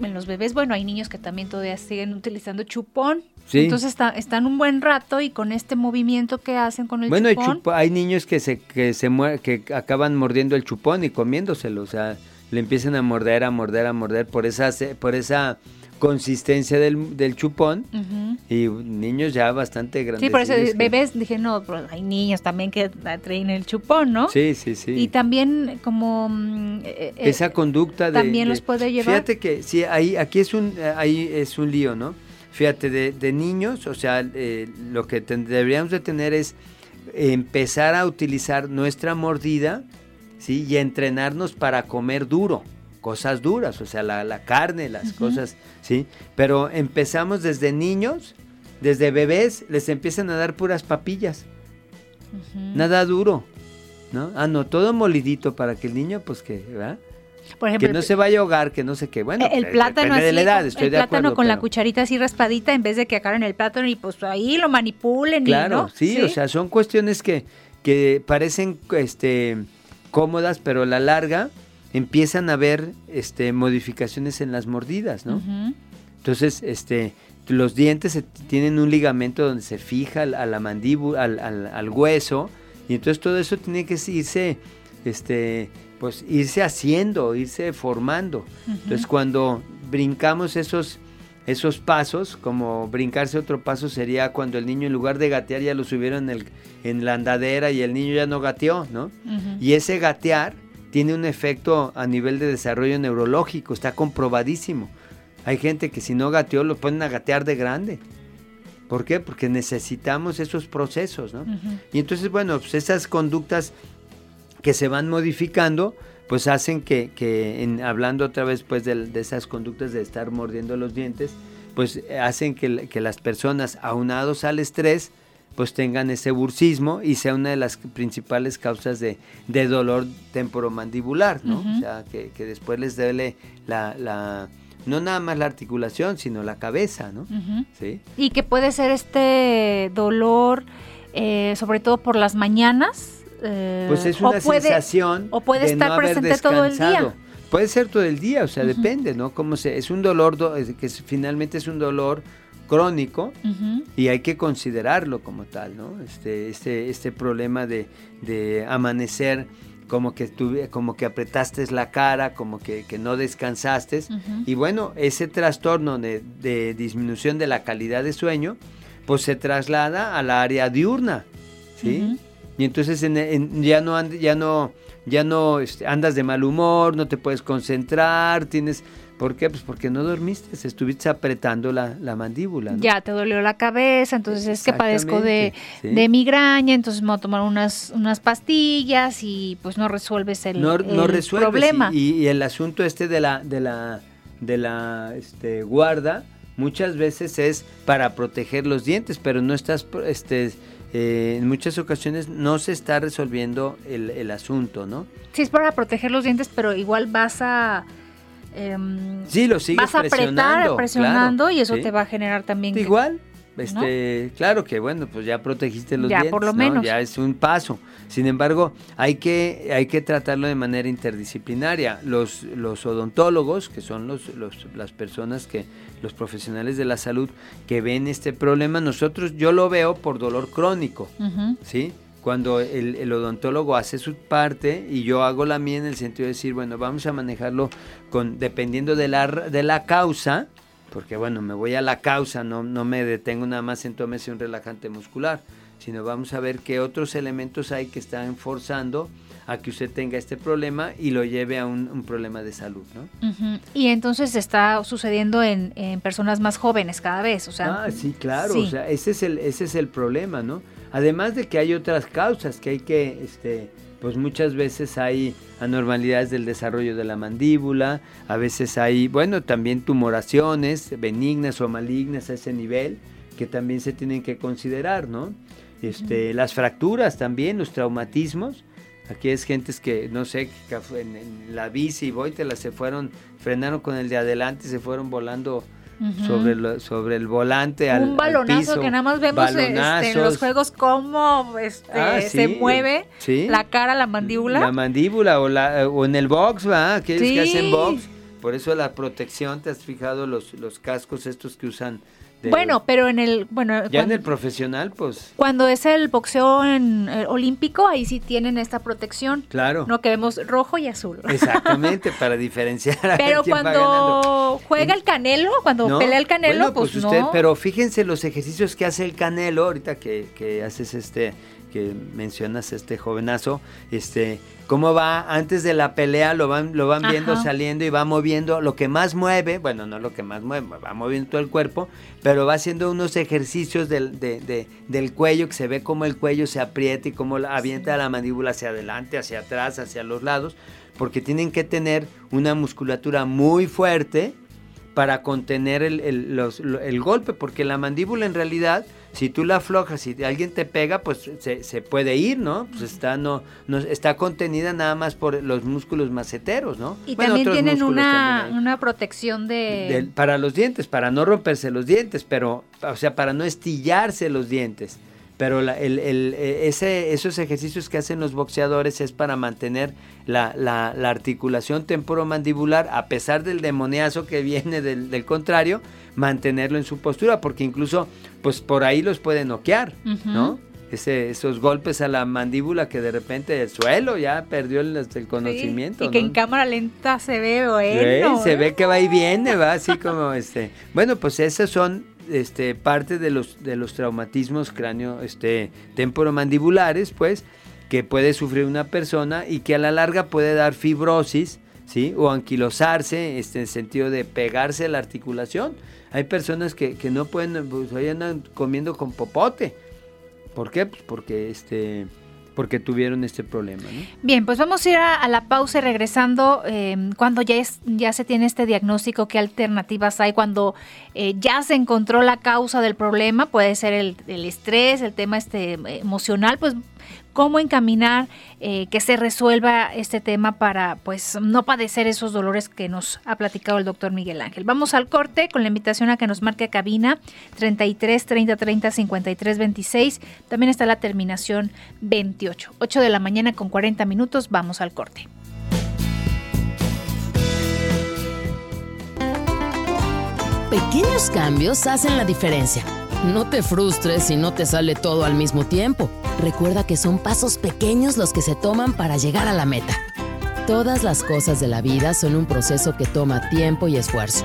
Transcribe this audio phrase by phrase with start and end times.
[0.00, 3.22] en los bebés, bueno, hay niños que también todavía siguen utilizando chupón.
[3.48, 3.60] Sí.
[3.60, 7.30] Entonces está- están un buen rato y con este movimiento que hacen con el Bueno,
[7.30, 7.62] chupón.
[7.62, 9.08] chupo- hay niños que se que se
[9.42, 12.16] que acaban mordiendo el chupón y comiéndoselo, o sea,
[12.50, 15.58] le empiezan a morder, a morder, a morder por esa por esa
[15.98, 17.84] consistencia del, del chupón
[18.48, 20.26] y niños ya bastante grandes.
[20.26, 24.28] Sí, por eso bebés dije, no, pero hay niños también que traen el chupón, ¿no?
[24.28, 24.92] Sí, sí, sí.
[24.92, 26.28] Y también como...
[26.28, 29.06] mm, eh, eh, esa conducta de también de- los puede llevar.
[29.16, 32.14] Fíjate que sí, ahí aquí es un eh, ahí es un lío, ¿no?
[32.52, 36.54] Fíjate de, de niños, o sea, eh, lo que deberíamos de tener es
[37.14, 39.84] empezar a utilizar nuestra mordida,
[40.38, 40.66] ¿sí?
[40.68, 42.62] Y entrenarnos para comer duro,
[43.00, 46.06] cosas duras, o sea, la, la carne, las cosas, ¿sí?
[46.36, 48.34] Pero empezamos desde niños,
[48.80, 51.44] desde bebés, les empiezan a dar puras papillas,
[52.54, 53.44] nada duro,
[54.12, 54.32] ¿no?
[54.34, 56.98] Ah, no, todo molidito para que el niño, pues que, ¿verdad?
[57.56, 59.22] Por ejemplo, que no se vaya a ahogar, que no sé qué.
[59.22, 61.34] Bueno, el pues, plátano depende de la así, edad, estoy el de plátano acuerdo.
[61.36, 64.56] con la cucharita así raspadita en vez de que agarren el plátano y pues ahí
[64.58, 65.88] lo manipulen y Claro, no.
[65.88, 67.44] sí, o sea, son cuestiones que,
[67.82, 69.56] que parecen este,
[70.10, 71.50] cómodas, pero a la larga
[71.92, 75.40] empiezan a haber este, modificaciones en las mordidas, ¿no?
[76.18, 77.14] Entonces, este,
[77.46, 81.88] los dientes se- tienen un ligamento donde se fija a la mandíbula, al, al- al
[81.88, 82.50] hueso,
[82.90, 84.58] y entonces todo eso tiene que irse,
[85.06, 88.44] este, pues irse haciendo, irse formando.
[88.66, 90.98] Entonces cuando brincamos esos,
[91.46, 95.74] esos pasos, como brincarse otro paso sería cuando el niño en lugar de gatear ya
[95.74, 96.44] lo subieron en, el-
[96.84, 99.10] en la andadera y el niño ya no gateó, ¿no?
[99.60, 100.54] Y ese gatear
[100.90, 104.88] tiene un efecto a nivel de desarrollo neurológico, está comprobadísimo.
[105.44, 107.98] Hay gente que si no gateó lo ponen a gatear de grande.
[108.88, 109.20] ¿Por qué?
[109.20, 111.44] Porque necesitamos esos procesos, ¿no?
[111.92, 113.72] Y entonces, bueno, pues esas conductas
[114.62, 115.94] que se van modificando,
[116.28, 120.30] pues hacen que, que en- hablando otra vez pues del- de, esas conductas de estar
[120.30, 121.32] mordiendo los dientes,
[121.74, 125.10] pues eh, hacen que, que las personas aunados al estrés,
[125.54, 129.16] pues tengan ese bursismo y sea una de las principales causas de,
[129.48, 131.60] de dolor temporomandibular, ¿no?
[131.60, 134.48] O sea, que, que después les duele la, la,
[134.86, 137.26] no nada más la articulación, sino la cabeza, ¿no?
[137.78, 138.00] ¿Sí?
[138.16, 140.64] Y que puede ser este dolor,
[141.12, 143.17] eh, sobre todo por las mañanas.
[143.42, 146.64] Eh, Pues es o una puede- sensación o puede de estar no haber presente todo
[146.64, 147.14] el día.
[147.50, 149.30] Puede ser todo el día, o sea, depende, ¿no?
[149.30, 152.22] Como se, es un dolor do- que es- finalmente es un dolor
[152.66, 153.32] crónico
[153.96, 155.98] y hay que considerarlo como tal, ¿no?
[156.02, 157.86] Este, este, este problema de,
[158.20, 159.46] de amanecer
[159.86, 164.02] como que tuve, como que apretaste la cara, como que, que no descansaste.
[164.44, 168.58] Y bueno, ese trastorno de, de disminución de la calidad de sueño,
[169.06, 171.24] pues se traslada a la área diurna,
[171.80, 172.18] ¿sí?
[172.58, 174.72] Y entonces en- en- ya no and- ya no
[175.06, 178.84] ya no este, andas de mal humor, no te puedes concentrar, tienes
[179.18, 179.48] ¿por qué?
[179.50, 182.72] Pues porque no dormiste, estuviste apretando la, la mandíbula.
[182.72, 182.78] ¿no?
[182.78, 185.88] Ya te dolió la cabeza, entonces es que padezco de, sí.
[185.88, 190.60] de migraña, entonces me voy a tomar unas, unas pastillas y pues no resuelves el,
[190.60, 191.48] no, no el resuelves.
[191.50, 191.90] problema.
[191.92, 194.00] Y, y el asunto este de la, de la,
[194.40, 196.22] de la este, guarda
[196.56, 200.52] muchas veces es para proteger los dientes, pero no estás, este,
[200.92, 205.06] eh, en muchas ocasiones no se está resolviendo el, el asunto, ¿no?
[205.32, 207.84] Sí, es para proteger los dientes, pero igual vas a...
[208.56, 211.82] em, Sí, lo sigues vas a apretar presionando, presionando claro, y eso sí.
[211.82, 212.76] te va a generar también...
[212.78, 213.20] Igual,
[213.60, 216.58] este, claro que bueno, pues ya protegiste los Ya, dientes, por lo ¿no?
[216.58, 216.84] menos.
[216.84, 217.78] ya es un paso.
[218.08, 222.00] Sin embargo, hay que, hay que tratarlo de manera interdisciplinaria.
[222.04, 225.64] Los, los odontólogos, que son los, los- las personas que,
[226.02, 227.28] los profesionales de la salud
[227.66, 231.08] que ven este problema, nosotros, yo lo veo por dolor crónico.
[231.62, 231.92] ¿sí?
[232.22, 236.26] Cuando el, el odontólogo hace su parte y yo hago la mía en el sentido
[236.26, 237.70] de decir, bueno, vamos a manejarlo
[238.10, 240.46] con dependiendo de la, de la causa,
[240.92, 244.32] porque bueno, me voy a la causa, no, no me detengo nada más en tómese
[244.32, 245.42] un relajante muscular,
[245.78, 249.08] sino vamos a ver qué otros elementos hay que están forzando
[249.46, 252.84] a que usted tenga este problema y lo lleve a un, un problema de salud,
[252.94, 253.30] ¿no?
[253.72, 257.84] Y entonces está sucediendo en, en personas más jóvenes cada vez, o sea...
[257.84, 258.64] ah, sí, claro, sí.
[258.64, 260.62] o sea, ese es el ese es el problema, ¿no?
[260.92, 263.70] Además de que hay otras causas que hay que este
[264.00, 269.80] pues muchas veces hay anormalidades del desarrollo de la mandíbula, a veces hay, bueno, también
[269.80, 272.98] tumoraciones benignas o malignas a ese nivel
[273.36, 275.32] que también se tienen que considerar, ¿no?
[275.82, 278.64] Este, las fracturas también, los traumatismos.
[279.08, 283.10] Aquí es gentes que, no sé, que en, en la bici y boitela se fueron,
[283.38, 285.64] frenaron con el de adelante y se fueron volando
[286.26, 288.80] Sobre, lo- sobre el volante al, un al balonazo piso.
[288.80, 289.66] que nada más vemos este,
[290.12, 293.48] en los juegos cómo este, Ah, se mueve sí.
[293.48, 294.60] la cara, la mandíbula.
[294.60, 296.94] La mandíbula o, la, o en el box, ¿va?
[296.96, 297.38] Aquellos que Sí.
[297.56, 298.08] hacen box.
[298.40, 302.00] Por eso la protección, ¿te has fijado los, los cascos estos que usan?
[302.42, 307.08] Bueno, pero en el bueno Ya en el profesional, pues, cuando es el boxeo en,
[307.08, 309.86] eh, olímpico ahí sí tienen esta protección, claro.
[309.88, 311.20] no que vemos rojo y azul.
[311.28, 314.20] Exactamente, para diferenciar a Pero quién va ganando.
[314.22, 315.98] cuando juega el Canelo, cuando ¿No?
[315.98, 317.30] pelea el Canelo, Bueno, pues, usted, no.
[317.32, 321.34] pero fíjense los ejercicios que hace el Canelo, ahorita que, que haces este,
[321.72, 327.02] que mencionas este jovenazo, este, cómo va antes de la pelea, lo van, lo van
[327.10, 327.42] viendo Ajá.
[327.42, 330.94] saliendo y va moviendo, lo que más mueve, bueno, no lo que más mueve, va
[330.94, 331.88] moviendo todo el cuerpo,
[332.22, 336.16] pero va haciendo unos ejercicios del, de- de- del cuello, que se ve como el
[336.16, 340.56] cuello se aprieta y cómo avienta la mandíbula hacia adelante, hacia atrás, hacia los lados,
[340.96, 344.34] porque tienen que tener una musculatura muy fuerte,
[344.94, 349.44] para contener el, el- los- lo- el golpe, porque la mandíbula en realidad, si tú
[349.44, 352.66] la aflojas y alguien te pega, pues se, se puede ir, ¿no?
[352.70, 356.96] Pues está, no, no, está contenida nada más por los músculos maceteros, ¿no?
[357.06, 359.88] y Bueno, también tienen una, también una protección de...
[359.90, 364.28] Del- para los dientes, para no romperse los dientes, pero, o sea, para no estillarse
[364.28, 364.98] los dientes.
[365.38, 369.94] Pero e, ese, esos ejercicios que hacen los boxeadores es para mantener
[370.26, 375.80] la, la, articulación temporomandibular, a pesar del demoniazo que viene del, contrario,
[376.16, 378.08] mantenerlo en su postura, porque incluso
[378.42, 380.58] pues por ahí los puede noquear, ¿no?
[380.90, 386.04] Ese, esos golpes a la mandíbula que de repente el suelo ya perdió el, conocimiento.
[386.04, 388.42] y que en cámara lenta se ve bueno.
[388.42, 390.70] se ve que va y viene, va así como este.
[390.94, 397.44] Bueno, pues esos son este, parte de los, de los traumatismos cráneo este, temporomandibulares, pues,
[397.88, 402.14] que puede sufrir una persona y que a la larga puede dar fibrosis, ¿sí?
[402.16, 405.74] O anquilosarse, este, en el sentido de pegarse a la articulación.
[406.10, 409.74] Hay personas que, no pueden, pues ahí andan comiendo con popote.
[410.54, 410.86] ¿Por qué?
[410.86, 412.06] Pues porque este
[412.58, 413.84] porque tuvieron este problema.
[414.20, 418.12] Bien, pues vamos a ir a, la pausa y regresando em, cuando ya, es, ya
[418.12, 420.74] se tiene este diagnóstico, qué alternativas hay, cuando
[421.14, 425.36] eh, ya se encontró la causa del problema, puede ser el, el estrés, el tema
[425.38, 426.74] este emocional, pues
[427.38, 428.26] cómo encaminar
[428.58, 433.36] eh, que se resuelva este tema para pues no padecer esos dolores que nos ha
[433.36, 434.64] platicado el doctor Miguel Ángel.
[434.64, 437.20] Vamos al corte con la invitación a que nos marque a cabina
[437.56, 440.20] 33 30 30 53 26.
[440.48, 441.70] También está la terminación
[442.00, 442.72] 28.
[442.80, 444.48] 8 de la mañana con 40 minutos.
[444.50, 445.28] Vamos al corte.
[450.70, 452.82] Pequeños cambios hacen la diferencia.
[453.24, 456.08] No te frustres si no te sale todo al mismo tiempo.
[456.40, 459.96] Recuerda que son pasos pequeños los que se toman para llegar a la meta.
[460.68, 464.44] Todas las cosas de la vida son un proceso que toma tiempo y esfuerzo.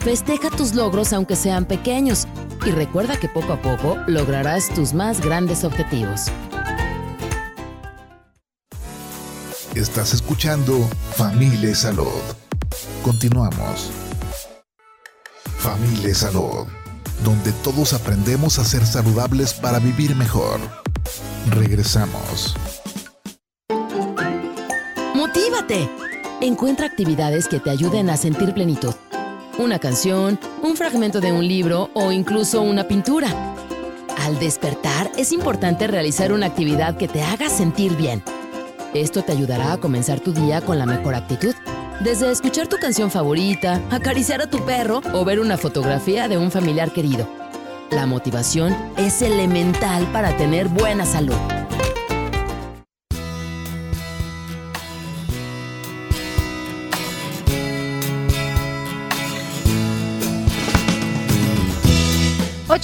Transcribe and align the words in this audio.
Festeja 0.00 0.50
tus 0.50 0.74
logros 0.74 1.12
aunque 1.12 1.34
sean 1.34 1.64
pequeños 1.64 2.28
y 2.64 2.70
recuerda 2.70 3.16
que 3.16 3.28
poco 3.28 3.52
a 3.52 3.60
poco 3.60 3.96
lograrás 4.06 4.68
tus 4.68 4.94
más 4.94 5.20
grandes 5.20 5.64
objetivos. 5.64 6.26
Estás 9.74 10.14
escuchando 10.14 10.88
Familia 11.16 11.74
Salud. 11.74 12.22
Continuamos. 13.02 13.90
Familia 15.58 16.14
Salud 16.14 16.66
donde 17.24 17.52
todos 17.52 17.92
aprendemos 17.92 18.58
a 18.58 18.64
ser 18.64 18.86
saludables 18.86 19.54
para 19.54 19.78
vivir 19.78 20.14
mejor. 20.16 20.60
Regresamos. 21.50 22.54
¡Motívate! 25.14 25.88
Encuentra 26.40 26.86
actividades 26.86 27.48
que 27.48 27.60
te 27.60 27.70
ayuden 27.70 28.10
a 28.10 28.16
sentir 28.16 28.52
plenitud. 28.52 28.94
Una 29.58 29.78
canción, 29.78 30.38
un 30.62 30.76
fragmento 30.76 31.20
de 31.20 31.32
un 31.32 31.46
libro 31.46 31.90
o 31.94 32.12
incluso 32.12 32.60
una 32.60 32.86
pintura. 32.86 33.54
Al 34.18 34.38
despertar 34.38 35.10
es 35.16 35.32
importante 35.32 35.86
realizar 35.86 36.32
una 36.32 36.46
actividad 36.46 36.96
que 36.96 37.08
te 37.08 37.22
haga 37.22 37.48
sentir 37.48 37.96
bien. 37.96 38.22
Esto 38.92 39.22
te 39.22 39.32
ayudará 39.32 39.72
a 39.72 39.76
comenzar 39.78 40.20
tu 40.20 40.32
día 40.32 40.60
con 40.60 40.78
la 40.78 40.86
mejor 40.86 41.14
actitud. 41.14 41.54
Desde 42.00 42.30
escuchar 42.30 42.68
tu 42.68 42.76
canción 42.76 43.10
favorita, 43.10 43.80
acariciar 43.90 44.40
a 44.42 44.50
tu 44.50 44.64
perro 44.64 45.00
o 45.12 45.24
ver 45.24 45.40
una 45.40 45.56
fotografía 45.56 46.28
de 46.28 46.38
un 46.38 46.50
familiar 46.50 46.92
querido. 46.92 47.28
La 47.90 48.06
motivación 48.06 48.76
es 48.96 49.22
elemental 49.22 50.06
para 50.12 50.36
tener 50.36 50.68
buena 50.68 51.06
salud. 51.06 51.36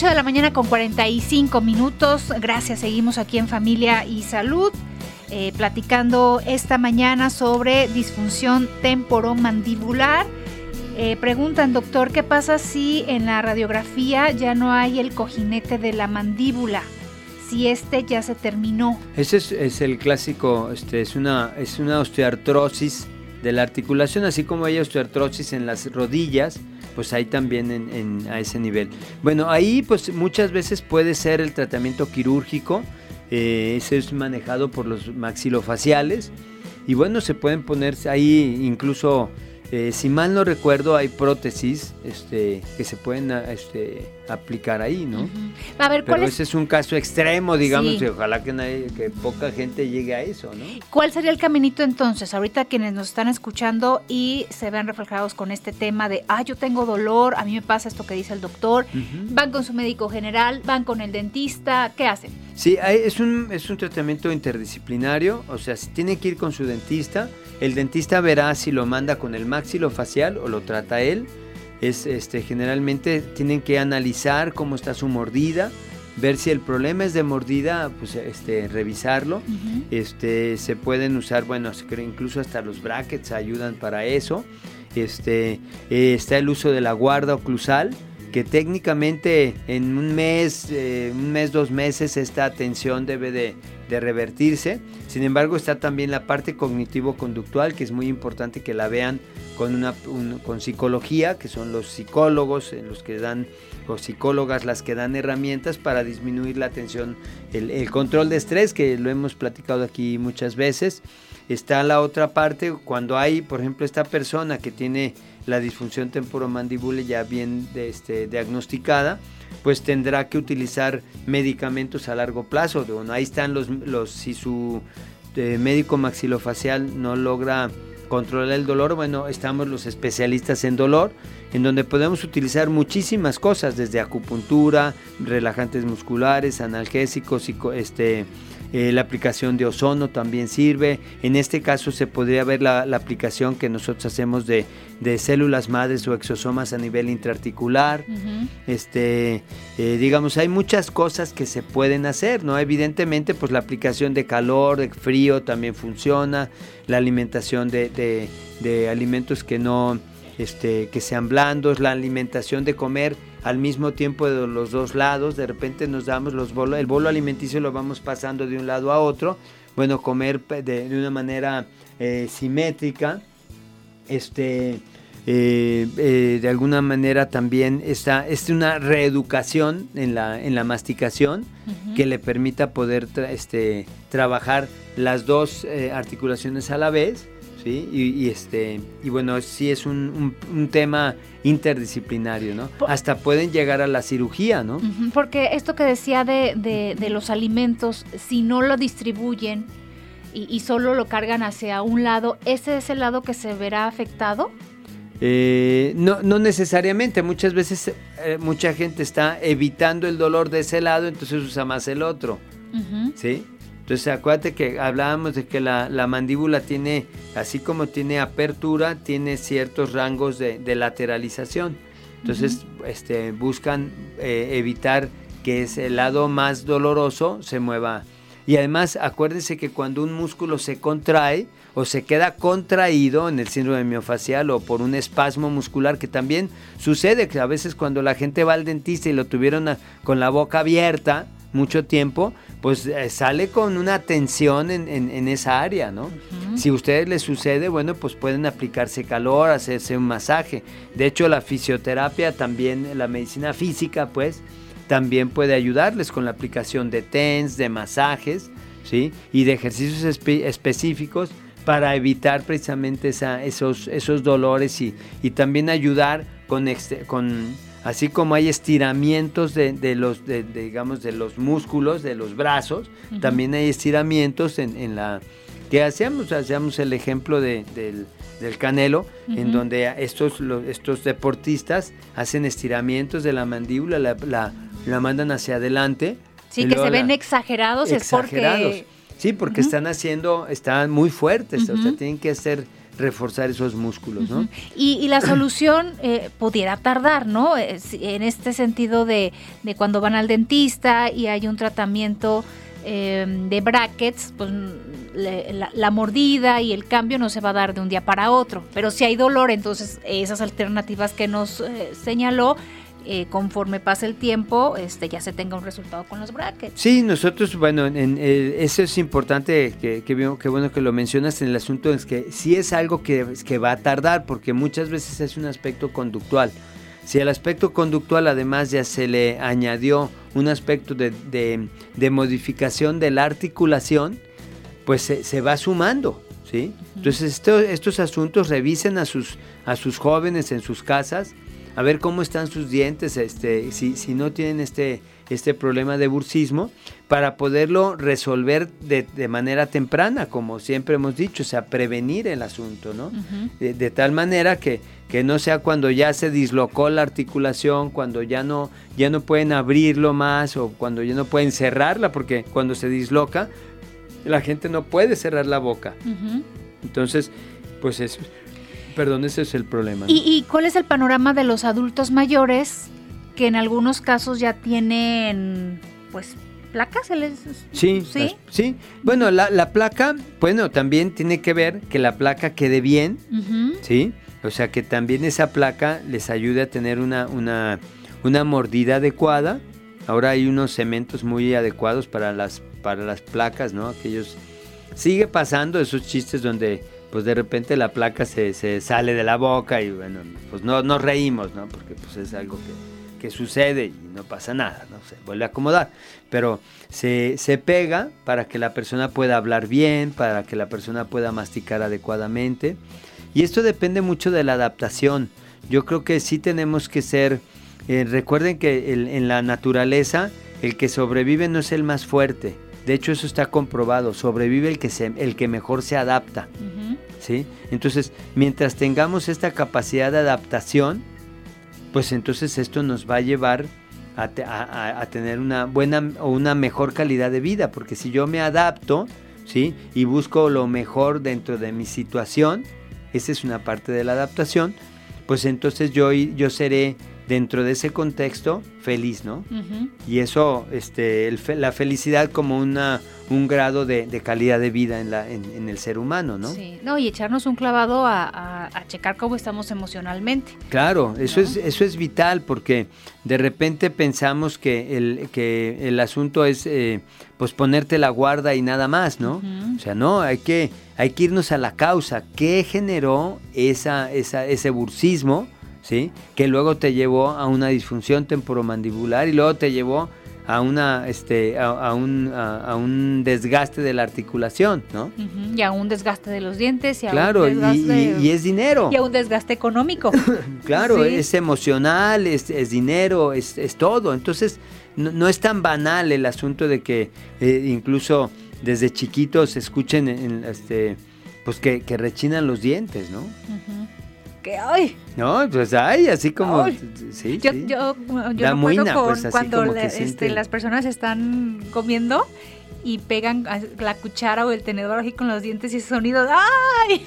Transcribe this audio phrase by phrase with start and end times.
[0.02, 2.32] De la mañana con 45 minutos.
[2.40, 4.72] Gracias, seguimos aquí en Familia y Salud.
[5.34, 10.26] Eh, platicando esta mañana sobre disfunción temporomandibular.
[10.98, 15.94] Eh, preguntan, doctor, ¿qué pasa si en la radiografía ya no hay el cojinete de
[15.94, 16.82] la mandíbula?
[17.48, 19.00] Si este ya se terminó.
[19.16, 23.06] Ese es, el clásico, este, es, una, es una osteoartrosis
[23.42, 26.60] de la articulación, así como hay osteoartrosis en las rodillas,
[26.94, 28.90] pues hay también a ese nivel.
[29.22, 32.82] Bueno, ahí pues muchas veces puede ser el tratamiento quirúrgico,
[33.34, 36.30] eh, ese es manejado por los maxilofaciales.
[36.86, 39.30] Y bueno, se pueden poner ahí incluso
[39.70, 45.06] eh, si mal no recuerdo, hay prótesis este, que se pueden ah, este, aplicar ahí,
[45.06, 45.28] ¿no?
[45.78, 49.50] A ver, Pero ese es un caso extremo, digamos, y ojalá que, nadie, que poca
[49.50, 50.64] gente llegue a eso, ¿no?
[50.90, 52.34] ¿Cuál sería el caminito entonces?
[52.34, 56.56] Ahorita quienes nos están escuchando y se ven reflejados con este tema de, ah, yo
[56.56, 58.86] tengo dolor, a mí me pasa esto que dice el doctor,
[59.30, 62.30] van con su médico general, van con el dentista, ¿qué hacen?
[62.54, 66.64] Sí, es un, es un tratamiento interdisciplinario, o sea, si tiene que ir con su
[66.64, 67.28] dentista,
[67.60, 71.26] el dentista verá si lo manda con el maxilofacial o lo trata él.
[71.82, 75.70] Es, este, generalmente tienen que analizar cómo está su mordida,
[76.16, 79.42] ver si el problema es de mordida, pues este, revisarlo.
[79.90, 84.44] este, se pueden usar, bueno, incluso hasta los brackets ayudan para eso.
[84.94, 87.90] Este, eh, está el uso de la guarda oclusal,
[88.32, 93.54] que técnicamente en un mes, eh, un mes, dos meses, esta tensión debe de,
[93.90, 94.80] revertirse.
[95.06, 99.20] Sin embargo, está también la parte cognitivo-conductual, que es muy importante que la vean
[99.56, 99.94] con, una,
[100.44, 103.46] con psicología, que son los psicólogos, eh, los que dan,
[103.86, 107.16] o psicólogas las que dan herramientas para disminuir la tensión,
[107.52, 111.02] el, el control de estrés, que lo hemos platicado aquí muchas veces.
[111.48, 115.14] Está la otra parte, cuando hay, por ejemplo, esta persona que tiene
[115.46, 119.18] la disfunción temporomandibular ya bien este, diagnosticada,
[119.62, 122.84] pues tendrá que utilizar medicamentos a largo plazo.
[122.84, 124.82] Bueno, ahí están los, los si su
[125.36, 127.70] eh, médico maxilofacial no logra
[128.12, 131.12] controlar el dolor, bueno, estamos los especialistas en dolor,
[131.54, 138.26] en donde podemos utilizar muchísimas cosas, desde acupuntura, relajantes musculares, analgésicos, este,
[138.72, 140.98] eh, la aplicación de ozono también sirve.
[141.22, 144.64] En este caso se podría ver la, aplicación que nosotros hacemos de,
[145.18, 148.04] células madres o exosomas a nivel intraarticular.
[148.66, 149.42] este,
[149.78, 152.58] eh, digamos, hay muchas cosas que se pueden hacer, ¿no?
[152.58, 156.48] Evidentemente, pues la aplicación de calor, de frío también funciona,
[156.86, 158.28] la alimentación de,
[158.60, 159.98] de alimentos que no,
[160.38, 165.36] este, que sean blandos, la alimentación de comer al mismo tiempo de los dos lados,
[165.36, 168.92] de repente nos damos los bolos, el bolo alimenticio lo vamos pasando de un lado
[168.92, 169.36] a otro,
[169.74, 171.66] bueno, comer de, una manera
[171.98, 173.20] eh, simétrica,
[174.08, 174.80] este,
[175.26, 181.44] eh, eh, de alguna manera también está es una reeducación en la, en la masticación
[181.94, 187.28] que le permita poder este, trabajar las dos articulaciones a la vez
[187.62, 187.88] ¿sí?
[187.92, 190.34] Y, este, y bueno, sí es un,
[190.70, 192.68] tema interdisciplinario, ¿no?
[192.86, 194.80] Hasta pueden llegar a la cirugía, ¿no?
[195.12, 199.66] Porque esto que decía de, los alimentos, si no lo distribuyen
[200.34, 204.50] y, solo lo cargan hacia un lado, ¿ese es el lado que se verá afectado?
[205.20, 207.92] Eh, no, no necesariamente, muchas veces
[208.24, 212.40] eh, mucha gente está evitando el dolor de ese lado, entonces usa más el otro,
[213.14, 213.44] ¿sí?
[213.92, 219.92] Entonces acuérdate que hablábamos de que la, mandíbula tiene, así como tiene apertura, tiene ciertos
[219.92, 221.76] rangos de, lateralización.
[222.22, 225.10] Entonces este, buscan eh, evitar
[225.44, 228.04] que ese lado más doloroso se mueva.
[228.46, 233.48] Y además acuérdense que cuando un músculo se contrae o se queda contraído en el
[233.48, 238.14] síndrome miofacial o por un espasmo muscular que también sucede que a veces cuando la
[238.14, 243.10] gente va al dentista y lo tuvieron con la boca abierta, mucho tiempo, pues eh,
[243.10, 246.10] sale con una tensión en, esa área, ¿no?
[246.56, 250.62] Si a ustedes les sucede, bueno, pues pueden aplicarse calor, hacerse un masaje.
[250.94, 254.42] De hecho, la fisioterapia también, la medicina física, pues,
[254.86, 258.50] también puede ayudarles con la aplicación de TENS, de masajes,
[258.84, 259.12] ¿sí?
[259.32, 261.30] Y de ejercicios específicos
[261.64, 263.10] para evitar precisamente
[263.44, 266.66] esos, esos dolores y, y también ayudar con,
[267.06, 267.54] con
[267.84, 272.88] así como hay estiramientos de, los, digamos, de los músculos, de los brazos,
[273.20, 275.20] también hay estiramientos en, la
[275.70, 278.06] que hacemos, hacemos el ejemplo del,
[278.58, 286.16] canelo, en donde estos, estos deportistas hacen estiramientos de la mandíbula, la, mandan hacia adelante.
[286.50, 289.02] Sí, que se ven exagerados, exagerados, es porque...
[289.18, 292.66] Sí, porque están haciendo, están muy fuertes, o sea, tienen que hacer
[292.98, 294.48] reforzar esos músculos, ¿no?
[294.76, 297.56] y, la solución eh, pudiera tardar, ¿no?
[297.56, 299.32] En este sentido de,
[299.76, 302.44] cuando van al dentista y hay un tratamiento
[302.84, 304.50] eh, de brackets, pues
[305.14, 308.64] la, mordida y el cambio no se va a dar de un día para otro.
[308.74, 312.56] Pero si hay dolor, entonces esas alternativas que nos eh, señaló
[313.06, 316.80] eh, conforme pase el tiempo, este, ya se tenga un resultado con los brackets.
[316.80, 321.48] Sí, nosotros, bueno, en, eh, eso es importante, que, que, bueno que lo mencionas en
[321.48, 325.20] el asunto, es que sí es algo que, que va a tardar, porque muchas veces
[325.20, 326.52] es un aspecto conductual.
[327.04, 333.10] Si al aspecto conductual además ya se le añadió un aspecto de, de, modificación de
[333.10, 334.18] la articulación,
[334.84, 336.22] pues se, se va sumando.
[336.48, 336.72] ¿sí?
[336.96, 339.36] Entonces estos asuntos revisen a sus,
[339.66, 341.34] a sus jóvenes en sus casas
[341.74, 345.00] a ver cómo están sus dientes, este, si, si no tienen este,
[345.30, 346.70] este problema de bursismo,
[347.08, 352.94] para poderlo resolver de, manera temprana, como siempre hemos dicho, o sea, prevenir el asunto,
[352.94, 353.10] ¿no?
[353.60, 358.42] de, tal manera que, que no sea cuando ya se dislocó la articulación, cuando ya
[358.42, 362.88] no, ya no pueden abrirlo más o cuando ya no pueden cerrarla, porque cuando se
[362.88, 363.48] disloca,
[364.24, 365.94] la gente no puede cerrar la boca.
[366.82, 367.30] Entonces,
[367.80, 368.20] pues eso.
[368.94, 370.06] Perdón, ese es el problema.
[370.08, 372.88] ¿Y, cuál es el panorama de los adultos mayores
[373.36, 375.80] que en algunos casos ya tienen,
[376.10, 376.36] pues,
[376.72, 377.10] placas?
[377.72, 378.36] Sí, sí.
[378.50, 378.76] sí.
[379.02, 383.18] Bueno, la, placa, bueno, también tiene que ver que la placa quede bien,
[383.82, 384.12] ¿sí?
[384.44, 387.78] O sea, que también esa placa les ayude a tener una, una,
[388.24, 389.60] una mordida adecuada.
[390.08, 393.88] Ahora hay unos cementos muy adecuados para las, para las placas, ¿no?
[393.88, 394.36] Aquellos...
[394.94, 399.36] Sigue pasando esos chistes donde pues de repente la placa se, se, sale de la
[399.36, 401.68] boca y bueno, pues no nos reímos, ¿no?
[401.68, 404.96] Porque pues es algo que, que, sucede y no pasa nada, ¿no?
[405.06, 405.90] Se vuelve a acomodar.
[406.30, 406.58] Pero
[406.88, 411.32] se, se pega para que la persona pueda hablar bien, para que la persona pueda
[411.32, 412.76] masticar adecuadamente.
[413.34, 415.28] Y esto depende mucho de la adaptación.
[415.68, 417.40] Yo creo que sí tenemos que ser,
[417.88, 420.30] eh, recuerden que en la naturaleza
[420.62, 422.56] el que sobrevive no es el más fuerte.
[422.86, 426.48] De hecho eso está comprobado, sobrevive el que, se, el que mejor se adapta.
[427.70, 431.02] Entonces, mientras tengamos esta capacidad de adaptación,
[431.92, 433.66] pues entonces esto nos va a llevar
[434.16, 434.24] a,
[435.00, 439.06] a, tener una buena o una mejor calidad de vida, porque si yo me adapto,
[439.46, 439.74] ¿sí?
[439.94, 442.64] Y busco lo mejor dentro de mi situación,
[443.12, 444.74] esa es una parte de la adaptación,
[445.26, 446.96] pues entonces yo, yo seré
[447.32, 449.42] dentro de ese contexto feliz, ¿no?
[450.06, 455.26] Y eso, este, la felicidad como una, un grado de, calidad de vida en, la,
[455.30, 456.52] en, el ser humano, ¿no?
[456.52, 460.52] Sí, no, y echarnos un clavado a, checar cómo estamos emocionalmente.
[460.68, 462.86] Claro, eso, es, eso es vital porque
[463.24, 467.00] de repente pensamos que el, que el asunto es eh,
[467.38, 469.40] pues ponerte la guarda y nada más, ¿no?
[469.74, 472.24] O sea, no, hay que, hay que irnos a la causa.
[472.36, 475.48] ¿Qué generó esa, esa, ese bursismo?
[475.82, 476.10] ¿Sí?
[476.34, 480.08] Que luego te llevó a una disfunción temporomandibular y luego te llevó
[480.46, 485.12] a una este a, un, a, un desgaste de la articulación, ¿no?
[485.54, 488.90] Y a un desgaste de los dientes y a claro, un desgaste, y, es dinero.
[488.92, 490.10] Y a un desgaste económico.
[490.64, 494.14] claro, es emocional, es, es dinero, es, es, todo.
[494.14, 494.58] Entonces,
[494.96, 497.10] no, es tan banal el asunto de que
[497.40, 498.30] eh, incluso
[498.62, 500.96] desde chiquitos escuchen en, este
[501.44, 503.22] pues que, que, rechinan los dientes, ¿no?
[504.42, 504.96] Que ay.
[505.16, 506.66] No, pues ay, así como
[507.12, 507.66] sí, yo, sí.
[507.66, 507.96] yo,
[508.34, 512.26] yo pues, cuando este, las personas están comiendo
[512.84, 513.46] y pegan
[513.78, 516.26] la cuchara o el tenedor así con los dientes y ese sonido
[516.88, 517.02] ¡ay!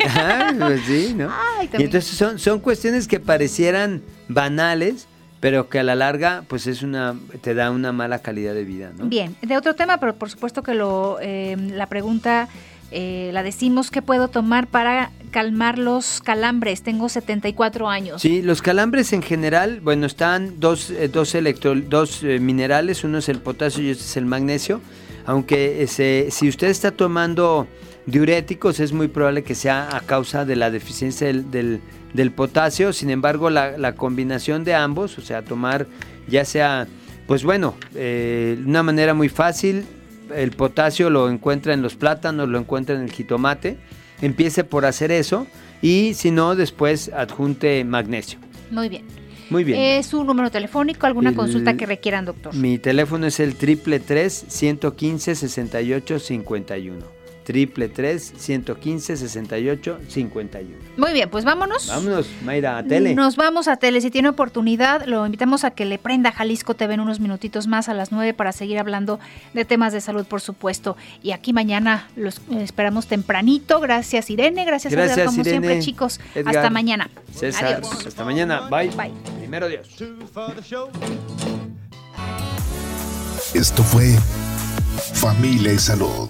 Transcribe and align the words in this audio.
pues 0.57 0.81
sí, 0.85 1.13
¿no? 1.15 1.29
y 1.77 1.83
entonces 1.83 2.17
son, 2.17 2.39
son 2.39 2.59
cuestiones 2.59 3.07
que 3.07 3.19
parecieran 3.19 4.01
banales, 4.29 5.07
pero 5.41 5.69
que 5.69 5.79
a 5.79 5.83
la 5.83 5.95
larga 5.95 6.43
pues 6.47 6.67
es 6.67 6.81
una 6.81 7.15
te 7.41 7.53
da 7.53 7.71
una 7.71 7.91
mala 7.91 8.19
calidad 8.19 8.53
de 8.53 8.63
vida, 8.63 8.91
¿no? 8.97 9.05
Bien, 9.05 9.35
de 9.41 9.57
otro 9.57 9.75
tema, 9.75 9.99
pero 9.99 10.15
por 10.15 10.29
supuesto 10.29 10.63
que 10.63 10.73
lo 10.73 11.17
eh, 11.21 11.57
la 11.57 11.87
pregunta 11.87 12.47
eh, 12.97 13.29
la 13.33 13.43
decimos 13.43 13.91
que 13.91 14.01
puedo 14.01 14.29
tomar 14.29 14.67
para 14.67 15.11
calmar 15.29 15.77
los 15.77 16.21
calambres. 16.21 16.81
Tengo 16.81 17.09
74 17.09 17.89
años. 17.89 18.21
Sí, 18.21 18.41
los 18.41 18.61
calambres 18.61 19.11
en 19.11 19.21
general, 19.21 19.81
bueno, 19.81 20.05
están 20.05 20.61
dos, 20.61 20.91
eh, 20.91 21.09
dos, 21.09 21.35
electro, 21.35 21.75
dos 21.75 22.23
eh, 22.23 22.39
minerales, 22.39 23.03
uno 23.03 23.17
es 23.17 23.27
el 23.27 23.39
potasio 23.39 23.83
y 23.83 23.91
otro 23.91 24.01
es 24.01 24.15
el 24.15 24.25
magnesio. 24.25 24.79
Aunque 25.25 25.85
si 26.31 26.47
usted 26.47 26.67
está 26.67 26.91
tomando 26.91 27.67
diuréticos, 28.05 28.79
es 28.79 28.93
muy 28.93 29.09
probable 29.09 29.43
que 29.43 29.55
sea 29.55 29.93
a 29.93 29.99
causa 29.99 30.45
de 30.45 30.55
la 30.55 30.71
deficiencia 30.71 31.27
del, 31.27 31.81
del, 32.13 32.31
potasio. 32.31 32.93
Sin 32.93 33.09
embargo, 33.09 33.49
la, 33.49 33.77
la, 33.77 33.95
combinación 33.95 34.63
de 34.63 34.73
ambos, 34.73 35.17
o 35.17 35.21
sea, 35.21 35.41
tomar 35.41 35.87
ya 36.29 36.45
sea, 36.45 36.87
pues 37.27 37.43
bueno, 37.43 37.75
una 37.93 38.83
manera 38.83 39.13
muy 39.13 39.27
fácil, 39.27 39.85
el 40.33 40.51
potasio 40.51 41.09
lo 41.09 41.29
encuentra 41.29 41.73
en 41.73 41.81
los 41.81 41.95
plátanos, 41.95 42.49
lo 42.49 42.57
encuentra 42.57 42.95
en 42.95 43.01
el 43.01 43.11
jitomate. 43.11 43.77
Empiece 44.21 44.63
por 44.63 44.85
hacer 44.85 45.11
eso 45.11 45.45
y 45.81 46.13
si 46.13 46.31
no, 46.31 46.55
después 46.55 47.11
adjunte 47.13 47.83
magnesio. 47.83 48.39
Muy 48.71 48.89
bien. 48.89 49.05
Muy 49.49 49.63
bien. 49.63 49.79
¿Es 49.79 50.13
un 50.13 50.25
número 50.25 50.49
telefónico, 50.49 51.05
alguna 51.05 51.35
consulta 51.35 51.77
que 51.77 51.85
requieran, 51.85 52.25
doctor? 52.25 52.55
Mi 52.55 52.79
teléfono 52.79 53.27
es 53.27 53.39
el 53.39 53.55
triple 53.55 53.99
115 53.99 55.35
68 55.35 56.19
51 56.19 57.14
triple 57.45 57.89
115 57.89 59.17
68 59.17 59.99
51. 60.09 60.77
Muy 60.97 61.13
bien, 61.13 61.29
pues 61.29 61.45
vámonos. 61.45 61.87
Vámonos, 61.87 62.27
Mayra, 62.43 62.79
a 62.79 62.83
tele. 62.83 63.15
Nos 63.15 63.37
vamos 63.37 63.67
a 63.67 63.77
tele. 63.77 64.01
Si 64.01 64.09
tiene 64.11 64.29
oportunidad, 64.29 65.05
lo 65.05 65.25
invitamos 65.25 65.63
a 65.63 65.71
que 65.71 65.85
le 65.85 65.97
prenda 65.97 66.31
Jalisco 66.31 66.73
TV 66.73 66.95
en 66.95 66.99
unos 66.99 67.19
minutitos 67.19 67.67
más 67.67 67.87
a 67.87 67.93
las 67.93 68.11
9 68.11 68.33
para 68.33 68.51
seguir 68.51 68.79
hablando 68.79 69.19
de 69.53 69.63
temas 69.63 69.93
de 69.93 70.01
salud, 70.01 70.25
por 70.25 70.41
supuesto. 70.41 70.97
Y 71.21 71.31
aquí 71.31 71.53
mañana 71.53 72.09
los 72.15 72.41
esperamos 72.49 73.07
tempranito. 73.07 73.79
Gracias, 73.79 74.29
Irene. 74.29 74.65
Gracias, 74.65 74.91
Gracias 74.91 75.27
como 75.27 75.43
siempre, 75.43 75.79
chicos. 75.79 76.19
Hasta 76.45 76.69
mañana. 76.69 77.09
César, 77.31 77.81
hasta 78.05 78.25
mañana. 78.25 78.61
Bye. 78.69 78.89
Bye. 78.89 79.13
Primero 79.37 79.69
Dios. 79.69 79.87
Esto 83.53 83.83
fue 83.83 84.15
Familia 85.13 85.71
y 85.71 85.77
Salud 85.77 86.29